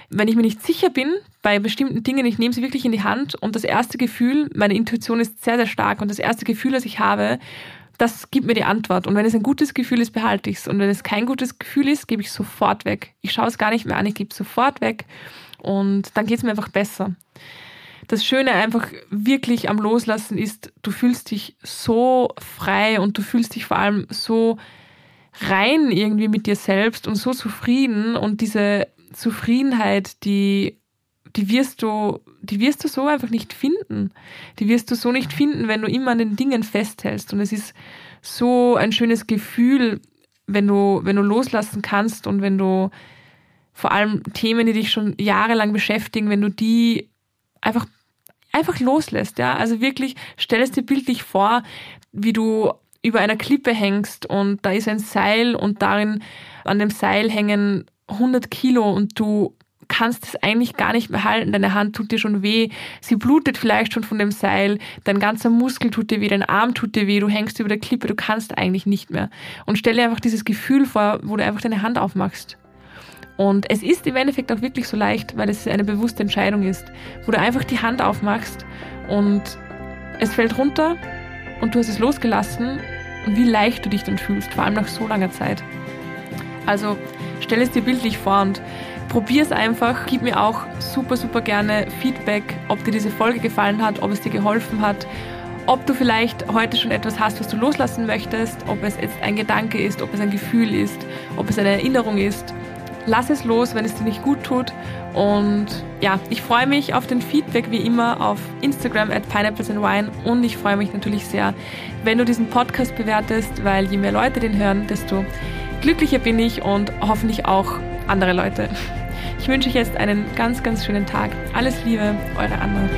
wenn 0.10 0.28
ich 0.28 0.36
mir 0.36 0.42
nicht 0.42 0.66
sicher 0.66 0.90
bin 0.90 1.16
bei 1.42 1.60
bestimmten 1.60 2.04
Dingen, 2.04 2.26
ich 2.26 2.38
nehme 2.38 2.54
sie 2.54 2.62
wirklich 2.62 2.86
in 2.86 2.92
die 2.92 3.04
Hand 3.04 3.36
und 3.36 3.56
das 3.56 3.64
erste 3.64 3.98
Gefühl, 3.98 4.50
meine 4.56 4.76
Intuition 4.76 5.20
ist 5.20 5.44
sehr, 5.44 5.58
sehr 5.58 5.68
stark 5.68 6.02
und 6.02 6.10
das 6.10 6.20
erste 6.20 6.46
Gefühl, 6.46 6.72
das 6.72 6.86
ich 6.86 7.00
habe, 7.00 7.40
das 7.98 8.30
gibt 8.30 8.46
mir 8.46 8.54
die 8.54 8.64
Antwort. 8.64 9.08
Und 9.08 9.16
wenn 9.16 9.26
es 9.26 9.34
ein 9.34 9.44
gutes 9.44 9.74
Gefühl 9.74 10.02
ist, 10.02 10.12
behalte 10.12 10.50
ich 10.50 10.58
es. 10.58 10.68
Und 10.68 10.80
wenn 10.80 10.90
es 10.90 11.04
kein 11.04 11.26
gutes 11.26 11.58
Gefühl 11.58 11.88
ist, 11.88 12.08
gebe 12.08 12.22
ich 12.22 12.28
es 12.28 12.34
sofort 12.34 12.86
weg. 12.86 13.16
Ich 13.22 13.32
schaue 13.34 13.48
es 13.48 13.58
gar 13.58 13.72
nicht 13.72 13.86
mehr 13.86 13.98
an, 13.98 14.06
ich 14.06 14.16
gebe 14.16 14.30
es 14.32 14.38
sofort 14.38 14.82
weg. 14.82 15.06
Und 15.62 16.16
dann 16.16 16.28
geht 16.28 16.38
es 16.38 16.44
mir 16.44 16.52
einfach 16.52 16.70
besser. 16.70 17.16
Das 18.08 18.24
Schöne 18.24 18.52
einfach 18.52 18.88
wirklich 19.10 19.70
am 19.70 19.78
Loslassen 19.78 20.38
ist, 20.38 20.72
du 20.82 20.92
fühlst 20.92 21.32
dich 21.32 21.58
so 21.62 22.30
frei 22.38 23.02
und 23.02 23.18
du 23.18 23.22
fühlst 23.22 23.56
dich 23.56 23.66
vor 23.66 23.78
allem 23.78 24.06
so 24.10 24.58
rein 25.42 25.92
irgendwie 25.92 26.30
mit 26.30 26.46
dir 26.46 26.56
selbst 26.56 27.08
und 27.08 27.16
so 27.16 27.34
zufrieden. 27.34 28.16
Und 28.16 28.42
diese 28.42 28.88
Zufriedenheit, 29.12 30.24
die 30.24 30.80
die 31.38 31.50
wirst 31.50 31.84
du, 31.84 32.20
die 32.42 32.60
wirst 32.60 32.84
du 32.84 32.88
so 32.88 33.06
einfach 33.06 33.30
nicht 33.30 33.54
finden. 33.54 34.12
Die 34.58 34.68
wirst 34.68 34.90
du 34.90 34.96
so 34.96 35.12
nicht 35.12 35.32
finden, 35.32 35.68
wenn 35.68 35.84
du 35.84 35.88
immer 35.88 36.12
an 36.12 36.18
den 36.18 36.36
Dingen 36.36 36.64
festhältst. 36.64 37.32
Und 37.32 37.40
es 37.40 37.54
ist 37.54 37.76
so 38.22 38.76
ein 38.76 38.92
schönes 38.92 39.28
Gefühl, 39.28 40.02
wenn 40.48 40.66
du, 40.66 41.02
wenn 41.04 41.16
du 41.16 41.22
loslassen 41.22 41.84
kannst 41.84 42.26
und 42.26 42.42
wenn 42.42 42.58
du 42.58 42.90
vor 43.72 43.92
allem 43.92 44.24
Themen, 44.34 44.66
die 44.66 44.74
dich 44.74 44.92
schon 44.92 45.16
jahrelang 45.20 45.74
beschäftigen, 45.74 46.30
wenn 46.32 46.42
du 46.42 46.50
die 46.50 47.10
einfach, 47.62 47.86
einfach 48.52 48.80
loslässt, 48.80 49.38
ja. 49.38 49.56
Also 49.56 49.80
wirklich, 49.80 50.16
stell 50.38 50.64
es 50.64 50.72
dir 50.72 50.82
bildlich 50.82 51.22
vor, 51.22 51.62
wie 52.12 52.34
du 52.34 52.72
über 53.04 53.20
einer 53.20 53.36
Klippe 53.36 53.74
hängst 53.74 54.26
und 54.26 54.66
da 54.66 54.72
ist 54.72 54.88
ein 54.88 54.98
Seil 54.98 55.56
und 55.56 55.84
darin, 55.84 56.24
an 56.64 56.80
dem 56.80 56.90
Seil 56.90 57.30
hängen 57.30 57.86
100 58.08 58.50
Kilo 58.50 58.92
und 58.92 59.20
du 59.20 59.57
kannst 59.88 60.26
es 60.26 60.44
eigentlich 60.44 60.76
gar 60.76 60.94
nicht 60.94 61.10
mehr 61.10 61.24
halten. 61.24 61.52
Deine 61.52 61.74
Hand 61.74 61.96
tut 61.96 62.12
dir 62.12 62.20
schon 62.20 62.42
weh. 62.42 62.70
Sie 63.02 63.16
blutet 63.16 63.58
vielleicht 63.58 63.94
schon 63.94 64.04
von 64.04 64.20
dem 64.20 64.32
Seil. 64.32 64.80
Dein 65.04 65.20
ganzer 65.20 65.50
Muskel 65.50 65.92
tut 65.92 66.12
dir 66.12 66.22
weh. 66.22 66.28
Dein 66.28 66.44
Arm 66.44 66.74
tut 66.74 66.96
dir 66.96 67.08
weh. 67.08 67.20
Du 67.20 67.30
hängst 67.30 67.60
über 67.60 67.70
der 67.70 67.80
Klippe. 67.80 68.08
Du 68.08 68.16
kannst 68.16 68.58
eigentlich 68.58 68.86
nicht 68.86 69.10
mehr. 69.10 69.30
Und 69.66 69.78
stell 69.78 69.96
dir 69.96 70.06
einfach 70.06 70.20
dieses 70.20 70.46
Gefühl 70.46 70.86
vor, 70.86 71.20
wo 71.24 71.38
du 71.38 71.44
einfach 71.44 71.62
deine 71.62 71.82
Hand 71.82 71.98
aufmachst. 71.98 72.58
Und 73.38 73.70
es 73.70 73.84
ist 73.84 74.08
im 74.08 74.16
Endeffekt 74.16 74.52
auch 74.52 74.62
wirklich 74.62 74.88
so 74.88 74.98
leicht, 74.98 75.38
weil 75.38 75.50
es 75.50 75.68
eine 75.68 75.84
bewusste 75.84 76.24
Entscheidung 76.24 76.64
ist, 76.64 76.86
wo 77.26 77.32
du 77.32 77.40
einfach 77.40 77.64
die 77.64 77.80
Hand 77.80 78.02
aufmachst 78.02 78.66
und 79.10 79.44
es 80.20 80.34
fällt 80.34 80.58
runter 80.58 80.96
und 81.62 81.76
du 81.76 81.80
hast 81.80 81.88
es 81.88 82.00
losgelassen 82.00 82.80
und 83.28 83.38
wie 83.38 83.44
leicht 83.44 83.86
du 83.86 83.90
dich 83.90 84.04
dann 84.04 84.18
fühlst, 84.18 84.52
vor 84.54 84.64
allem 84.64 84.74
nach 84.74 84.88
so 84.88 85.08
langer 85.08 85.32
Zeit. 85.32 85.64
Also 86.66 86.98
stell 87.40 87.62
es 87.62 87.72
dir 87.72 87.84
bildlich 87.84 88.18
vor 88.18 88.42
und 88.42 88.62
probier 89.08 89.44
es 89.44 89.52
einfach. 89.52 90.06
Gib 90.06 90.22
mir 90.22 90.40
auch 90.40 90.62
super, 90.80 91.18
super 91.18 91.42
gerne 91.42 91.88
Feedback, 92.02 92.44
ob 92.68 92.84
dir 92.84 92.92
diese 92.92 93.10
Folge 93.10 93.40
gefallen 93.40 93.82
hat, 93.82 94.02
ob 94.02 94.12
es 94.12 94.22
dir 94.22 94.32
geholfen 94.32 94.82
hat, 94.82 95.08
ob 95.66 95.86
du 95.86 95.94
vielleicht 95.94 96.48
heute 96.52 96.78
schon 96.78 96.92
etwas 96.92 97.20
hast, 97.20 97.40
was 97.40 97.48
du 97.48 97.58
loslassen 97.58 98.06
möchtest, 98.06 98.58
ob 98.68 98.84
es 98.84 98.96
jetzt 99.00 99.16
ein 99.22 99.36
Gedanke 99.36 99.82
ist, 99.82 100.02
ob 100.02 100.14
es 100.14 100.20
ein 100.20 100.32
Gefühl 100.32 100.74
ist, 100.74 101.06
ob 101.36 101.50
es 101.50 101.60
eine 101.60 101.70
Erinnerung 101.70 102.18
ist. 102.18 102.54
Lass 103.06 103.30
es 103.30 103.44
los, 103.46 103.74
wenn 103.74 103.86
es 103.86 103.96
dir 103.96 104.04
nicht 104.04 104.22
gut 104.22 104.44
tut. 104.44 104.74
Und 105.14 105.68
ja, 106.02 106.20
ich 106.30 106.42
freue 106.42 106.68
mich 106.68 106.94
auf 106.94 107.08
den 107.08 107.22
Feedback 107.22 107.72
wie 107.72 107.78
immer 107.78 108.22
auf 108.22 108.40
Instagram 108.62 109.12
at 109.12 109.28
Pineapples 109.30 109.70
and 109.70 109.82
Wine 109.82 110.12
und 110.26 110.44
ich 110.44 110.58
freue 110.58 110.78
mich 110.78 110.94
natürlich 110.94 111.26
sehr, 111.26 111.54
wenn 112.04 112.18
du 112.18 112.26
diesen 112.26 112.50
Podcast 112.50 112.96
bewertest, 112.96 113.64
weil 113.64 113.86
je 113.86 113.98
mehr 113.98 114.12
Leute 114.12 114.40
den 114.40 114.58
hören, 114.58 114.86
desto 114.88 115.26
glücklicher 115.82 116.20
bin 116.20 116.38
ich 116.38 116.62
und 116.62 116.92
hoffentlich 117.02 117.46
auch 117.46 117.80
andere 118.08 118.34
Leute. 118.34 118.70
Ich 119.40 119.48
wünsche 119.48 119.70
euch 119.70 119.76
jetzt 119.76 119.96
einen 119.98 120.26
ganz, 120.36 120.64
ganz 120.64 120.86
schönen 120.86 121.06
Tag. 121.06 121.32
Alles 121.54 121.84
Liebe, 121.86 122.16
eure 122.38 122.56
Anna. 122.60 122.90